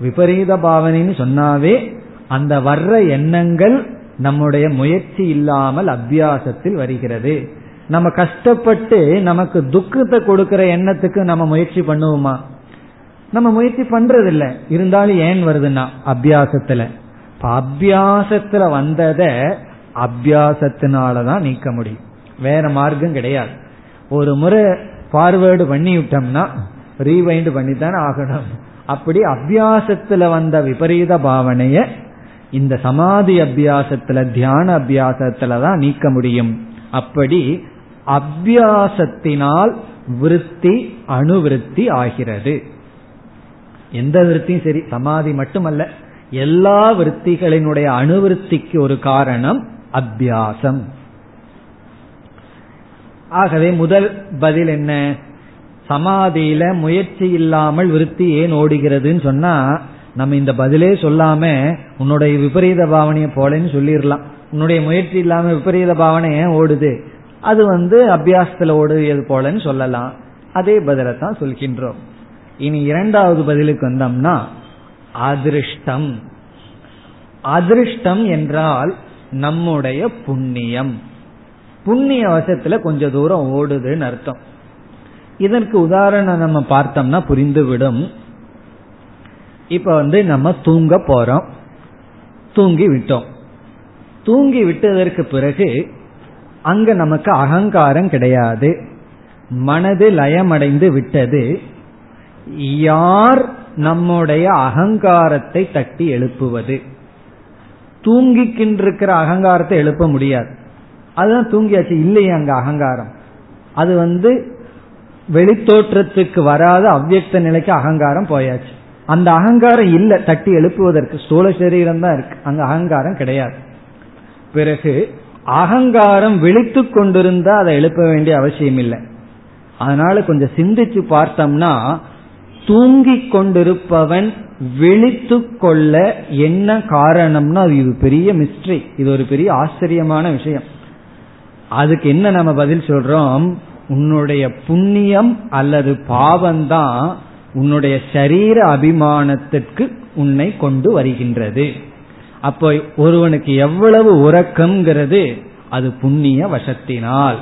[0.00, 7.48] விபரீத பாவனைன்னு சொன்னாவே அந்த வர்ற எண்ணங்கள் நம்முடைய முயற்சி இல்லாமல் அபியாசத்தில் வருகிறது.
[7.88, 12.36] நம்ம கஷ்டப்பட்டு நமக்கு துக்கத்தை கொடுக்கிற எண்ணத்துக்கு நம்ம முயற்சி பண்ணுவோமா?
[13.32, 16.86] நம்ம முயற்சி பண்றது இல்ல இருந்தாலும் ஏன் வருதுன்னா அபியாசத்துல.
[17.42, 19.54] அபியாசத்துல வந்தத
[19.94, 22.06] அபியாசத்தினாலதான் நீக்க முடியும்.
[22.42, 23.66] வேற மார்க்கம் கிடையாது.
[24.10, 24.62] ஒரு முறை
[25.12, 26.46] ஃபார்வேர்டு பண்ணி விட்டோம்னா
[26.98, 28.48] ரீவைண்ட் பண்ணி தானே ஆகணும்.
[28.86, 31.86] அப்படி அபியாசத்துல வந்த விபரீத பாவனைய
[32.50, 36.68] இந்த சமாதி அபியாசத்துல தியான அபியாசத்துல தான் நீக்க முடியும்.
[36.90, 37.64] அப்படி
[38.06, 39.74] அபியாசத்தினால்
[40.20, 42.62] விருத்தி அணுவிருத்தி ஆகிறது.
[43.92, 45.88] எந்த விருத்தியும் சரி சமாதி மட்டுமல்ல
[46.30, 50.80] எல்லா விருத்திகளினுடைய அணுவிருத்திக்கு ஒரு காரணம் அபியாசம்.
[53.28, 55.14] ஆகவே முதல் பதில் என்ன?
[55.88, 59.80] சமாதியில முயற்சி இல்லாமல் விருத்தி ஏன் ஓடுகிறதுன்னு சொன்னா
[60.14, 64.20] நம்ம இந்த பதிலே சொல்லாம உன்னுடைய விபரீத பாவனையை போலன்னு சொல்லிடலாம்
[64.52, 67.00] உன்னுடைய முயற்சி இல்லாம விபரீத பாவனை ஏன் ஓடுது?
[67.40, 70.12] அது வந்து அபியாசத்துல ஓடுது போலன்னு சொல்லலாம்.
[70.52, 71.94] அதே பதிலை தான் சொல்கின்றோம்.
[72.58, 74.38] இனி இரண்டாவது பதிலுக்கு வந்தோம்னா
[75.12, 76.22] அதிருஷ்டம்.
[77.42, 78.94] அதிருஷ்டம் என்றால்
[79.30, 81.07] நம்முடைய புண்ணியம்.
[81.88, 84.36] புண்ணிய வசத்துல கொஞ்ச தூரம் ஓடுதுன்னு அர்த்தம்.
[85.38, 88.08] இதற்கு உதாரணம் நம்ம பார்த்தோம்னா புரிந்துவிடும்.
[89.68, 91.44] இப்ப வந்து நம்ம தூங்க போறோம்.
[92.54, 93.24] தூங்கி விட்டோம்.
[94.24, 95.86] தூங்கி விட்டதற்கு பிறகு
[96.62, 98.88] அங்க நமக்கு அகங்காரம் கிடையாது.
[99.48, 101.60] மனது லயமடைந்து விட்டது.
[102.56, 106.82] யார் நம்முடைய அகங்காரத்தை தட்டி எழுப்புவது?
[108.04, 110.66] தூங்கிக்கின்றிருக்கிற அகங்காரத்தை எழுப்ப முடியாது.
[111.18, 111.90] அதுதான் தூங்கியாச்சு.
[111.90, 113.12] இல்லையே அங்க அகங்காரம்.
[113.74, 114.30] அது வந்து
[115.32, 118.72] வெளித்தோற்றத்துக்கு வராத அவ்வக்த நிலைக்கு அகங்காரம் போயாச்சு.
[119.06, 120.18] அந்த அகங்காரம் இல்ல.
[120.18, 122.36] தட்டி எழுப்புவதற்கு ஸ்தூல சரீரம் தான் இருக்கு.
[122.44, 123.54] அங்க அகங்காரம் கிடையாது.
[124.54, 125.08] பிறகு
[125.44, 128.98] அகங்காரம் விழித்து கொண்டிருந்தா அதை எழுப்ப வேண்டிய அவசியம் இல்லை.
[129.78, 131.98] அதனால கொஞ்சம் சிந்திச்சு பார்த்தோம்னா
[132.66, 134.32] தூங்கிக் கொண்டிருப்பவன்
[134.78, 140.62] விழித்து கொள்ள என்ன காரணம்னா அது இது பெரிய மிஸ்ட்ரி இது ஒரு பெரிய ஆச்சரியமான விஷயம்.
[141.68, 143.54] அதுக்கு என்ன நம்ம பதில் சொல்றோம்?
[143.88, 147.14] உன்னுடைய புண்ணியம் அல்லது பாவம்தான்
[147.54, 151.72] உன்னுடைய சரீர அபிமானத்திற்கு உன்னை கொண்டு வருகின்றது.
[152.40, 157.36] அப்போ ஒருவனுக்கு எவ்வளவு உறக்கம்ங்கிறது அது புண்ணிய வசத்தினால்.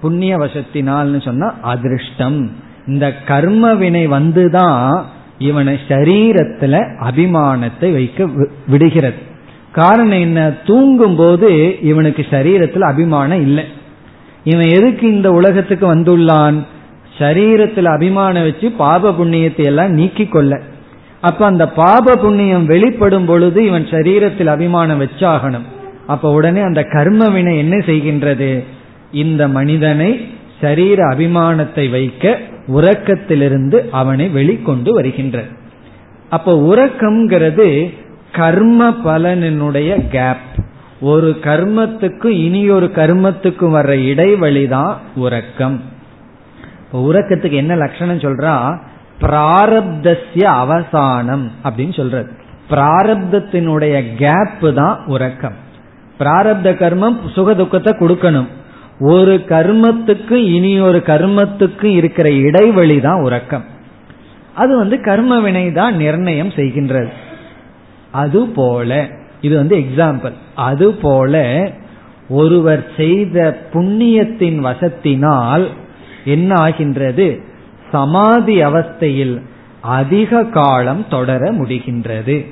[0.00, 2.50] புண்ணிய வசத்தினால்னு சொன்னா அதிருஷ்டம்.
[2.86, 5.02] இந்த கர்ம வினை வந்துதான்
[5.38, 8.28] இவனை சரீரத்துல அபிமானத்தை வைக்க
[8.66, 9.26] விடுகிறது.
[9.80, 10.40] காரணம் என்ன?
[10.66, 11.50] தூங்கும் போது
[11.82, 13.64] இவனுக்கு சரீரத்தில் அபிமானம் இல்லை.
[14.44, 16.58] இவன் எதுக்கு இந்த உலகத்துக்கு வந்துள்ளான்?
[17.18, 20.52] சரீரத்தில் அபிமானம் வச்சு பாப புண்ணியத்தை எல்லாம் நீக்கி கொள்ள.
[21.20, 25.66] அப்ப அந்த பாப புண்ணியம் வெளிப்படும் பொழுது இவன் சரீரத்தில் அபிமானம் வச்சாகணும்.
[26.06, 28.50] அப்ப உடனே அந்த கர்ம வினை என்ன செய்கின்றது?
[29.22, 30.10] இந்த மனிதனை
[30.60, 32.24] சரீர அபிமானத்தை வைக்க
[32.76, 35.50] உறக்கத்திலிருந்து அவனை வெளிக்கொண்டு வருகின்றது
[36.28, 37.68] அப்ப உறக்கம்ங்கிறது
[38.32, 40.66] கர்ம பலனினுடைய கேப்
[41.00, 45.82] ஒரு கர்மத்துக்கும் இனி ஒரு கர்மத்துக்கும் வர்ற இடைவெளிதான் உறக்கம்.
[46.92, 48.78] உறக்கத்துக்கு என்ன லட்சணம் சொல்றா?
[49.20, 52.30] பிராரப்தசிய அவசானம் அப்படின்னு சொல்றது.
[52.70, 55.54] பிராரப்தத்தினுடைய கேப் தான் உறக்கம்.
[56.18, 58.46] பிராரப்த கர்மம் சுக துக்கத்தை கொடுக்கணும்.
[59.00, 63.64] ஒரு கர்மத்துக்கு இனி ஒரு கர்மத்துக்கு இருக்கிற இடைவெளி தான் உறக்கம்.
[64.54, 67.08] அது வந்து கர்ம வினை தான் நிர்ணயம் செய்கின்றது.
[68.10, 69.08] அது போல
[69.40, 71.66] இது வந்து எக்ஸாம்பிள் அது போல
[72.28, 75.66] ஒருவர் செய்த புண்ணியத்தின் வசத்தினால்
[76.24, 77.40] என்ன ஆகின்றது
[77.92, 79.42] சமாதி அவஸ்தையில்
[79.80, 82.46] அதிக காலம் தொடர முடிகின்றது.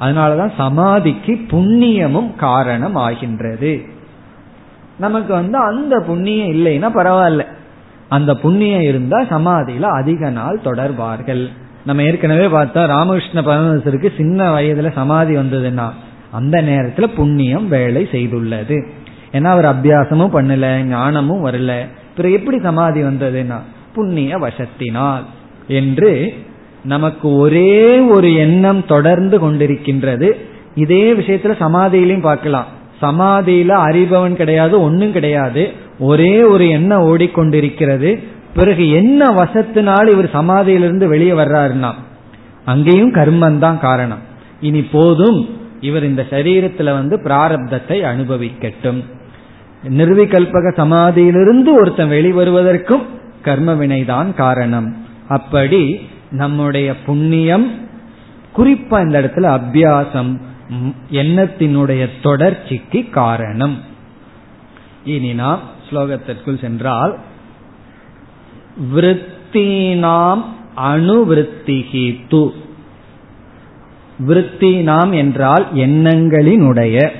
[0.00, 3.82] அதனாலதான் சமாதிக்கு புண்ணியமும் காரணம் ஆகின்றது.
[4.98, 7.46] நமக்கு வந்து அந்த புண்ணியம் இல்லைன்னா பரவாயில்ல.
[8.08, 11.48] அந்த புண்ணியம் இருந்தா சமாதியில அதிக நாள் தொடர்வார்கள்.
[11.86, 15.88] நம்ம ஏற்கனவே பார்த்தா ராமகிருஷ்ண பரமேஸ்வருக்கு சின்ன வயதுல சமாதி வந்ததுன்னா
[16.30, 18.88] அந்த நேரத்துல புண்ணியம் வேலை செய்துள்ளது.
[19.32, 21.86] ஏன்னா அவர் அபியாசமும் பண்ணல ஞானமும் வரல.
[22.16, 23.58] பிறகு எப்படி சமாதி வந்ததுன்னா
[23.94, 25.22] புண்ணிய வசத்தினால்
[25.68, 26.34] என்று
[26.84, 30.32] நமக்கு ஒரே ஒரு எண்ணம் தொடர்ந்து கொண்டிருக்கின்றது.
[30.74, 32.66] இதே விஷயத்துல சமாதியிலையும் பார்க்கலாம்.
[33.02, 35.72] சமாதியில அறிபவன் கிடையாது ஒன்னும் கிடையாது.
[35.98, 38.22] ஒரே ஒரு எண்ணம் ஓடிக்கொண்டிருக்கிறது.
[38.54, 41.90] பிறகு என்ன வசத்தினால் இவர் சமாதியிலிருந்து வெளியே வர்றாருன்னா
[42.64, 44.22] அங்கேயும் கர்மந்தான் காரணம்.
[44.60, 45.38] இனி போதும்
[45.80, 49.00] இவர் இந்த சரீரத்துல வந்து பிராரப்தத்தை அனுபவிக்கட்டும்.
[49.88, 53.04] நிர்விகல்பக சமாதியிலிருந்து ஒருத்தன் வெளிவருவதற்கும்
[53.42, 54.88] கர்ம வினைதான் காரணம்.
[55.28, 55.82] அப்படி
[56.30, 57.66] நம்முடைய புண்ணியம்
[58.56, 60.32] குறிப்பா இந்த இடத்துல அபியாசம்
[61.12, 63.76] எண்ணத்தினுடைய தொடர்ச்சிக்கு காரணம்.
[65.04, 67.12] இனி நாம் ஸ்லோகத்திற்குள் சென்றால்
[68.94, 70.42] விருத்தீனாம்
[70.76, 72.50] அணுவிருத்திகி து
[74.28, 77.10] விருத்தினாம் என்றால் எண்ணங்களினுடைய.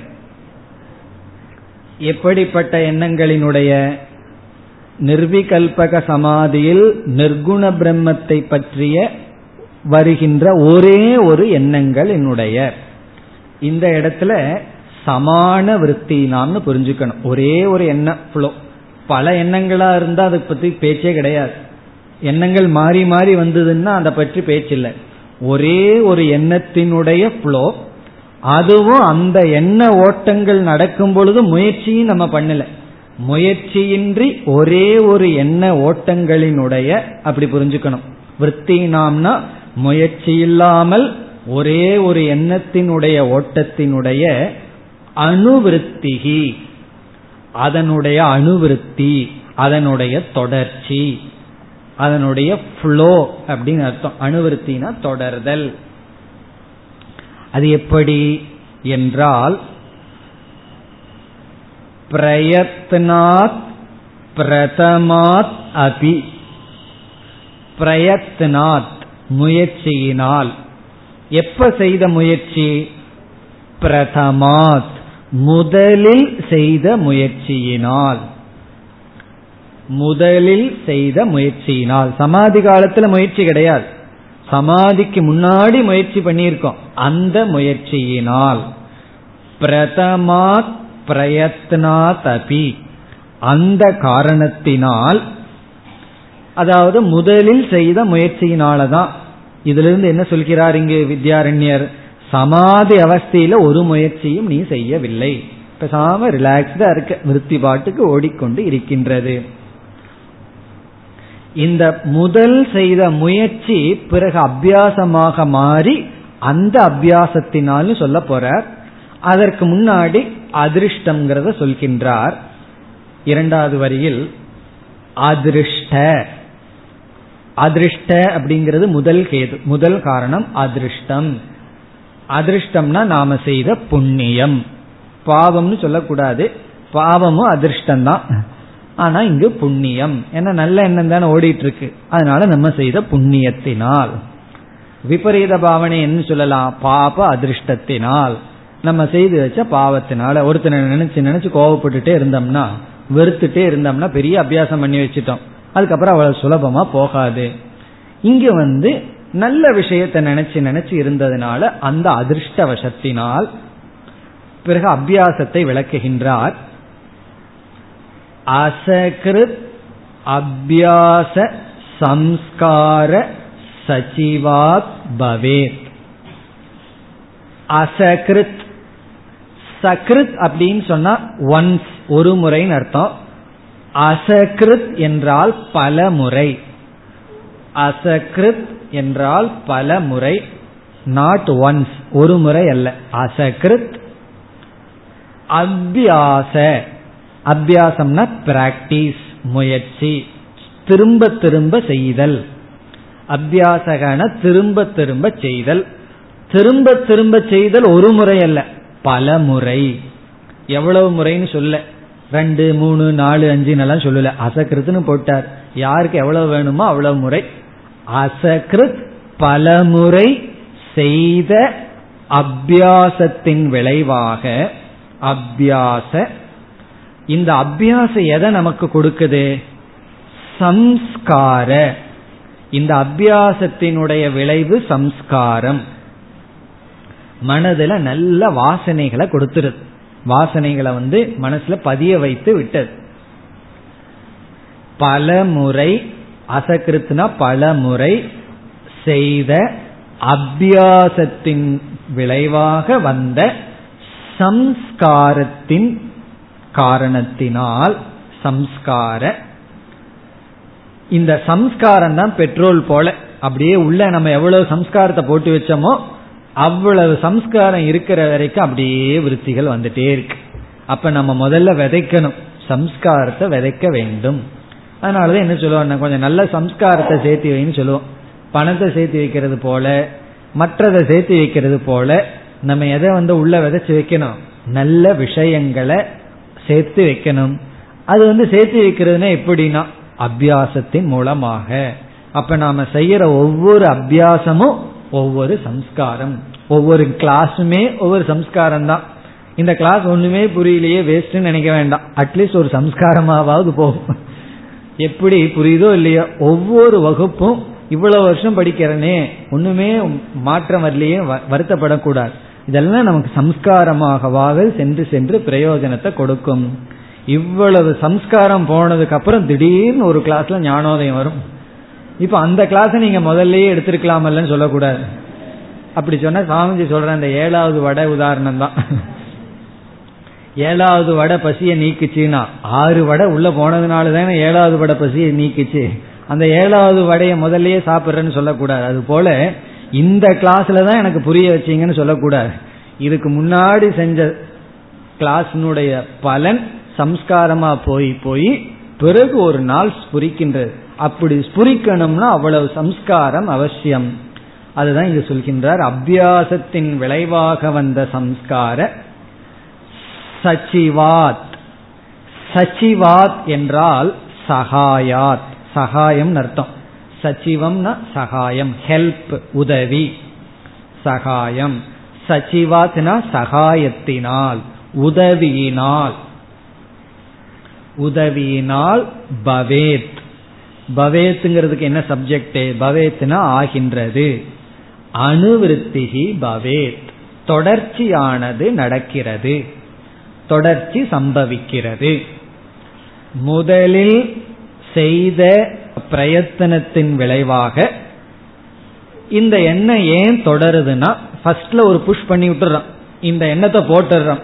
[1.99, 3.99] எப்படிப்பட்ட எண்ணங்களினுடைய?
[5.01, 9.11] நிர்விகல்பக சமாதியில் நிர்குண பிரம்மத்தை பற்றிய
[9.85, 12.75] வருகின்ற ஒரே ஒரு எண்ணங்கள் என்னுடைய
[13.61, 14.59] இந்த இடத்துல
[15.07, 17.23] சமான விற்த்தினாம்னு புரிஞ்சுக்கணும்.
[17.23, 18.53] ஒரே ஒரு எண்ணம் ஃப்ளோ
[19.13, 21.55] பல எண்ணங்களா இருந்தா அதை பத்தி பேச்சே கிடையாது.
[22.31, 24.91] எண்ணங்கள் மாறி மாறி வந்ததுன்னா அதை பற்றி பேச்சில்லை.
[25.51, 25.81] ஒரே
[26.11, 27.65] ஒரு எண்ணத்தினுடைய ஃப்ளோ
[28.57, 32.65] அதுவும் அந்த எண்ண ஓட்டங்கள் நடக்கும் பொழுது முயற்சியும் நம்ம பண்ணல.
[33.31, 36.91] முயற்சியின்றி ஒரே ஒரு எண்ண ஓட்டங்களினுடைய
[37.23, 38.07] அப்படி புரிஞ்சுக்கணும்.
[38.43, 39.33] விற்த்தினாம்னா
[39.77, 41.07] முயற்சி இல்லாமல்
[41.57, 44.25] ஒரே ஒரு எண்ணத்தினுடைய ஓட்டத்தினுடைய
[45.27, 46.41] அணுவிருத்திகி
[47.53, 51.21] அதனுடைய அணுவிருத்தி அதனுடைய தொடர்ச்சி
[51.97, 54.13] அதனுடைய ஃப்ளோ அப்படின்னு அர்த்தம்.
[54.21, 55.75] அணுவிருத்தினா தொடர்தல்.
[57.53, 58.47] அது எப்படி
[58.83, 59.61] என்றால்
[62.13, 63.61] பிரயத்னாத்
[64.37, 66.25] பிரதமாத் அபி.
[67.79, 68.99] பிரயத்னாத்
[69.39, 70.51] முயற்சியினால்.
[71.31, 72.91] எப்ப செய்த முயற்சி?
[73.83, 74.99] பிரதமாத்.
[75.31, 78.19] முதலில் செய்த முயற்சியினால்.
[79.89, 82.15] முதலில் செய்த முயற்சியினால்.
[82.19, 83.85] சமாதி காலத்துல முயற்சி கிடையாது.
[84.51, 86.75] சமாதிக்கு முன்னாடி முயற்சி பண்ணியிருக்கோம்.
[86.95, 88.59] அந்த முயற்சியினால்.
[89.61, 90.79] பிரதமாத்
[91.09, 92.77] பிரயத்னா தபி
[93.41, 95.23] அந்த காரணத்தினால்
[96.55, 99.09] அதாவது முதலில் செய்த முயற்சியினாலதான்.
[99.65, 101.87] இதுல இருந்து என்ன சொல்கிறார் இங்கு வித்யாரண்யர்?
[102.31, 105.45] சமாதி அவஸ்தையில ஒரு முயற்சியும் நீ செய்யவில்லை.
[105.81, 107.19] பேசாம ரிலாக்ஸ்டா இருக்க.
[107.25, 109.45] விருத்தி பாட்டுக்கு ஓடிக்கொண்டு இருக்கின்றது.
[111.55, 116.07] இந்த முதல் செய்த முயற்சி பிறகு அபியாசமாக மாறி
[116.39, 118.65] அந்த அபியாசத்தினாலும் சொல்ல போறார்.
[119.21, 122.35] அதற்கு முன்னாடி அதிருஷ்டம்ங்கிறத சொல்கின்றார்.
[123.25, 124.35] இரண்டாவது வரியில்
[125.17, 126.25] அதிருஷ்ட.
[127.57, 131.50] அதிருஷ்ட அப்படிங்கிறது முதல் கேது முதல் காரணம் அதிருஷ்டம்.
[132.39, 134.59] அதிர்ஷ்டம்னா நாம செய்த புண்ணியம்.
[135.27, 136.45] பாவம்னு சொல்லக்கூடாது.
[136.93, 138.23] பாவமும் அதிர்ஷ்டம் தான்
[138.97, 140.25] ஆனா இங்கு புண்ணியம்.
[140.35, 144.13] ஏன்னா நல்ல எண்ணம் தானே ஓடிட்டு இருக்கு அதனால நம்ம செய்த புண்ணியத்தினால்.
[145.03, 146.75] விபரீத பாவனை என்ன சொல்லலாம்?
[146.83, 148.35] பாப அதிர்ஷ்டத்தினால்.
[148.83, 152.65] நம்ம செய்து வச்ச பாவத்தினால ஒருத்தனை நினைச்சு நினைச்சு கோவப்பட்டுட்டே இருந்தோம்னா
[153.15, 155.43] வெறுத்துட்டே இருந்தோம்னா பெரிய அபியாசம் பண்ணி வச்சுட்டோம்.
[155.73, 157.51] அதுக்கப்புறம் அவ்வளவு சுலபமா போகாது.
[158.23, 158.91] இங்க வந்து
[159.33, 163.49] நல்ல விஷயத்தை நினைச்சு நினைச்சு இருந்ததுனால அந்த அதிர்ஷ்ட வசத்தினால்
[164.65, 166.55] பிறகு அபியாசத்தை விளக்குகின்றார்.
[168.47, 169.59] அசகிருத்
[170.27, 171.53] அபியாச
[172.01, 173.25] சம்ஸ்கார
[173.87, 174.83] சச்சிவாத்
[175.19, 175.81] பவேத்.
[177.69, 178.59] அசகிருத்.
[179.83, 183.13] சக்ருத் அப்படின்னு சொன்னா ஒன்ஸ் ஒரு முறைன்னு அர்த்தம்.
[183.95, 186.59] அசகிருத் என்றால் பல முறை.
[187.75, 190.43] அசகிருத் என்றால் பல முறை
[191.05, 192.93] நாட் ஒன்ஸ் ஒரு முறை அல்ல.
[193.13, 193.99] அசகிருத்
[195.49, 196.81] அபியாச.
[197.47, 200.27] அபியாசம்னா பிராக்டிஸ் முயற்சி
[200.89, 202.45] திரும்ப திரும்ப செய்தல்.
[203.29, 205.87] அபியாசகன திரும்ப திரும்ப செய்தல்.
[206.53, 208.65] திரும்ப திரும்ப செய்தல் ஒரு முறை அல்ல
[209.03, 210.01] பல முறை.
[210.67, 211.81] எவ்வளவு முறைன்னு சொல்ல.
[212.33, 214.33] ரெண்டு மூணு நாலு அஞ்சுன்னு எல்லாம் சொல்லல.
[214.49, 215.47] அசகிருத்துன்னு போட்டார்.
[215.75, 217.45] யாருக்கு எவ்வளவு வேணுமோ அவ்வளவு முறை.
[218.13, 219.07] அசகிருத்
[219.37, 220.53] பல முறை
[220.95, 221.73] செய்த
[222.31, 224.71] அபியாசத்தின் விளைவாக
[225.23, 226.29] அபியாச.
[227.27, 229.63] இந்த அபியாசம் எதை நமக்கு கொடுக்குது?
[230.61, 231.93] சம்ஸ்கார.
[232.71, 235.81] இந்த அபியாசத்தினுடைய விளைவு சம்ஸ்காரம்.
[237.49, 239.75] மனதுல நல்ல வாசனைகளை கொடுத்துருது.
[240.29, 242.91] வாசனைகளை வந்து மனசுல பதிய வைத்து விட்டது.
[244.99, 246.15] பல முறை
[246.57, 248.25] அசகிருத்னா பல முறை
[249.05, 249.73] செய்த
[250.21, 251.81] அபியாசத்தின்
[252.15, 253.53] விளைவாக வந்த
[254.39, 255.89] சம்ஸ்காரத்தின்
[256.73, 257.97] காரணத்தினால்
[258.43, 259.33] சம்ஸ்கார.
[261.11, 263.15] இந்த சம்ஸ்காரம் தான் பெட்ரோல் போல.
[263.41, 265.93] அப்படியே உள்ள நம்ம எவ்வளவு சம்ஸ்காரத்தை போட்டு வச்சோமோ
[266.53, 270.37] அவ்வளவு சம்ஸ்காரம் இருக்கிற வரைக்கும் அப்படியே விருத்திகள் வந்துட்டே இருக்கு.
[270.87, 272.39] அப்ப நம்ம முதல்ல விதைக்கணும்.
[272.69, 274.41] சம்ஸ்காரத்தை விதைக்க வேண்டும்.
[275.03, 278.07] அதனாலதான் என்ன சொல்லுவோம் கொஞ்சம் நல்ல சம்ஸ்காரத்தை சேர்த்து வைன்னு சொல்லுவோம்.
[278.53, 280.09] பணத்தை சேர்த்து வைக்கிறது போல
[280.59, 282.25] மற்றதை சேர்த்து வைக்கிறது போல
[282.63, 284.39] நம்ம எதை வந்து உள்ள விதைச்சு வைக்கணும்?
[284.65, 285.99] நல்ல விஷயங்களை
[286.67, 287.55] சேர்த்து வைக்கணும்.
[288.05, 289.83] அது வந்து சேர்த்து வைக்கிறதுனா எப்படின்னா
[290.19, 291.93] அபியாசத்தின் மூலமாக.
[292.33, 294.77] அப்ப நாம செய்யற ஒவ்வொரு அபியாசமும்
[295.11, 296.35] ஒவ்வொரு சம்ஸ்காரம்.
[296.69, 299.01] ஒவ்வொரு கிளாஸுமே ஒவ்வொரு சம்ஸ்காரம் தான்
[299.57, 302.01] இந்த கிளாஸ் ஒண்ணுமே புரியலையே வேஸ்ட்னு நினைக்க வேண்டாம்.
[302.17, 304.29] அட்லீஸ்ட் ஒரு சம்ஸ்காரமாவது போகும்.
[304.97, 309.17] எப்படி புரியுதோ இல்லையோ ஒவ்வொரு வகுப்பும் இவ்வளவு வருஷம் படிக்கிறனே
[309.51, 309.89] ஒண்ணுமே
[310.35, 311.19] மாற்றம் வரலையே
[311.53, 312.35] வருத்தப்படக்கூடாது.
[312.67, 316.79] இதெல்லாம் நமக்கு சம்ஸ்காரமாகவாக சென்று சென்று பிரயோஜனத்தை கொடுக்கும்.
[317.27, 321.41] இவ்வளவு சம்ஸ்காரம் போனதுக்கு அப்புறம் திடீர்னு ஒரு கிளாஸ்ல ஞானோதயம் வரும்.
[322.19, 324.99] இப்ப அந்த கிளாஸ் நீங்க முதல்லயே எடுத்திருக்கலாமல்லன்னு சொல்லக்கூடாது.
[325.95, 328.75] அப்படி சொன்னா சாமிஜி சொல்ற அந்த ஏழாவது வடை உதாரணம் தான்
[330.57, 335.99] ஏழாவது வடை பசியை நீக்குச்சுன்னா ஆறு வடை உள்ள போனதுனால தானே ஏழாவது வடை பசியை நீக்குச்சு?
[336.29, 338.85] அந்த ஏழாவது வடையை முதல்லயே சாப்பிட்றேன்னு சொல்லக்கூடாது.
[338.85, 339.53] அது போல
[339.93, 342.49] இந்த கிளாஸ்ல தான் எனக்கு புரிய வச்சீங்கன்னு சொல்லக்கூடாது.
[342.99, 344.35] இதுக்கு முன்னாடி செஞ்ச
[345.19, 346.61] கிளாஸினுடைய பலன்
[346.99, 350.71] சம்ஸ்காரமா போய் போய் பிறகு ஒரு நாள் ஸ்புரிக்கின்றது.
[350.97, 354.19] அப்படி ஸ்புரிக்கணும்னா அவ்வளவு சம்ஸ்காரம் அவசியம்.
[354.75, 355.93] அதுதான் இங்கு சொல்கின்றார்.
[355.93, 358.89] அபியாசத்தின் விளைவாக வந்த சம்ஸ்கார
[360.45, 361.49] சச்சிவாத்.
[362.55, 364.15] சச்சிவாத் என்றால்
[364.49, 365.49] சகாயாத்.
[365.75, 366.67] சகாயம் அர்த்தம்.
[367.23, 370.13] சச்சிவம்னா சகாயம் ஹெல்ப் உதவி.
[371.05, 371.83] சகாயம்.
[372.29, 374.59] சச்சிவாத்னா சகாயத்தினால்
[374.97, 376.13] உதவியினால்.
[377.99, 379.05] உதவியினால்
[379.45, 380.19] பவேத்.
[380.97, 384.45] பவேத்துங்கிறதுக்கு என்ன சப்ஜெக்ட் பவேத்னா ஆகின்றது.
[385.15, 387.09] அணுவிருத்திகி பவேத்.
[387.49, 389.79] தொடர்ச்சியானது நடக்கிறது.
[390.53, 392.13] தொடர்ச்சி சம்பவிக்கிறது.
[393.49, 394.21] முதலில்
[394.95, 395.43] செய்த
[396.13, 397.77] பிரயத்தனத்தின் விளைவாக
[399.39, 401.11] இந்த எண்ணெய் ஏன் தொடருதுன்னா
[401.43, 402.89] ஃபர்ஸ்ட்ல ஒரு புஷ் பண்ணி விட்டுறான்
[403.31, 404.43] இந்த எண்ணத்தை போட்டுடுறான்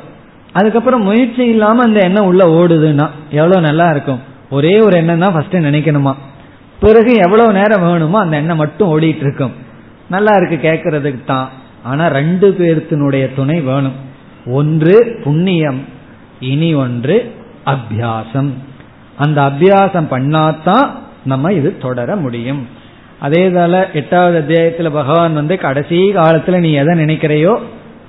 [0.59, 3.07] அதுக்கப்புறம் முயற்சி இல்லாம அந்த எண்ணம் உள்ள ஓடுதுன்னா
[3.39, 4.21] எவ்வளவு நல்லா இருக்கும்.
[4.57, 6.13] ஒரே ஒரு எண்ணம் தான் ஃபர்ஸ்ட் நினைக்கணுமா?
[6.85, 9.55] பிறகு எவ்வளவு நேரம் வேணுமோ அந்த எண்ணம் மட்டும் ஓடிட்டு இருக்கும்
[10.15, 11.49] நல்லா இருக்கு கேட்கறதுக்கு தான்.
[11.91, 13.97] ஆனா ரெண்டு பேர்த்தினுடைய துணை வேணும்.
[14.59, 15.81] ஒன்று புண்ணியம்
[16.41, 17.35] இனி ஒன்று
[17.67, 18.51] அபியாசம்.
[19.17, 20.91] அந்த அபியாசம் பண்ணாதான்
[21.25, 22.69] நம்ம இது தொடர முடியும்.
[23.21, 27.59] அதே போல எட்டாவது அத்தியாயத்துல பகவான் வந்து கடைசி காலத்துல நீ எதை நினைக்கிறையோ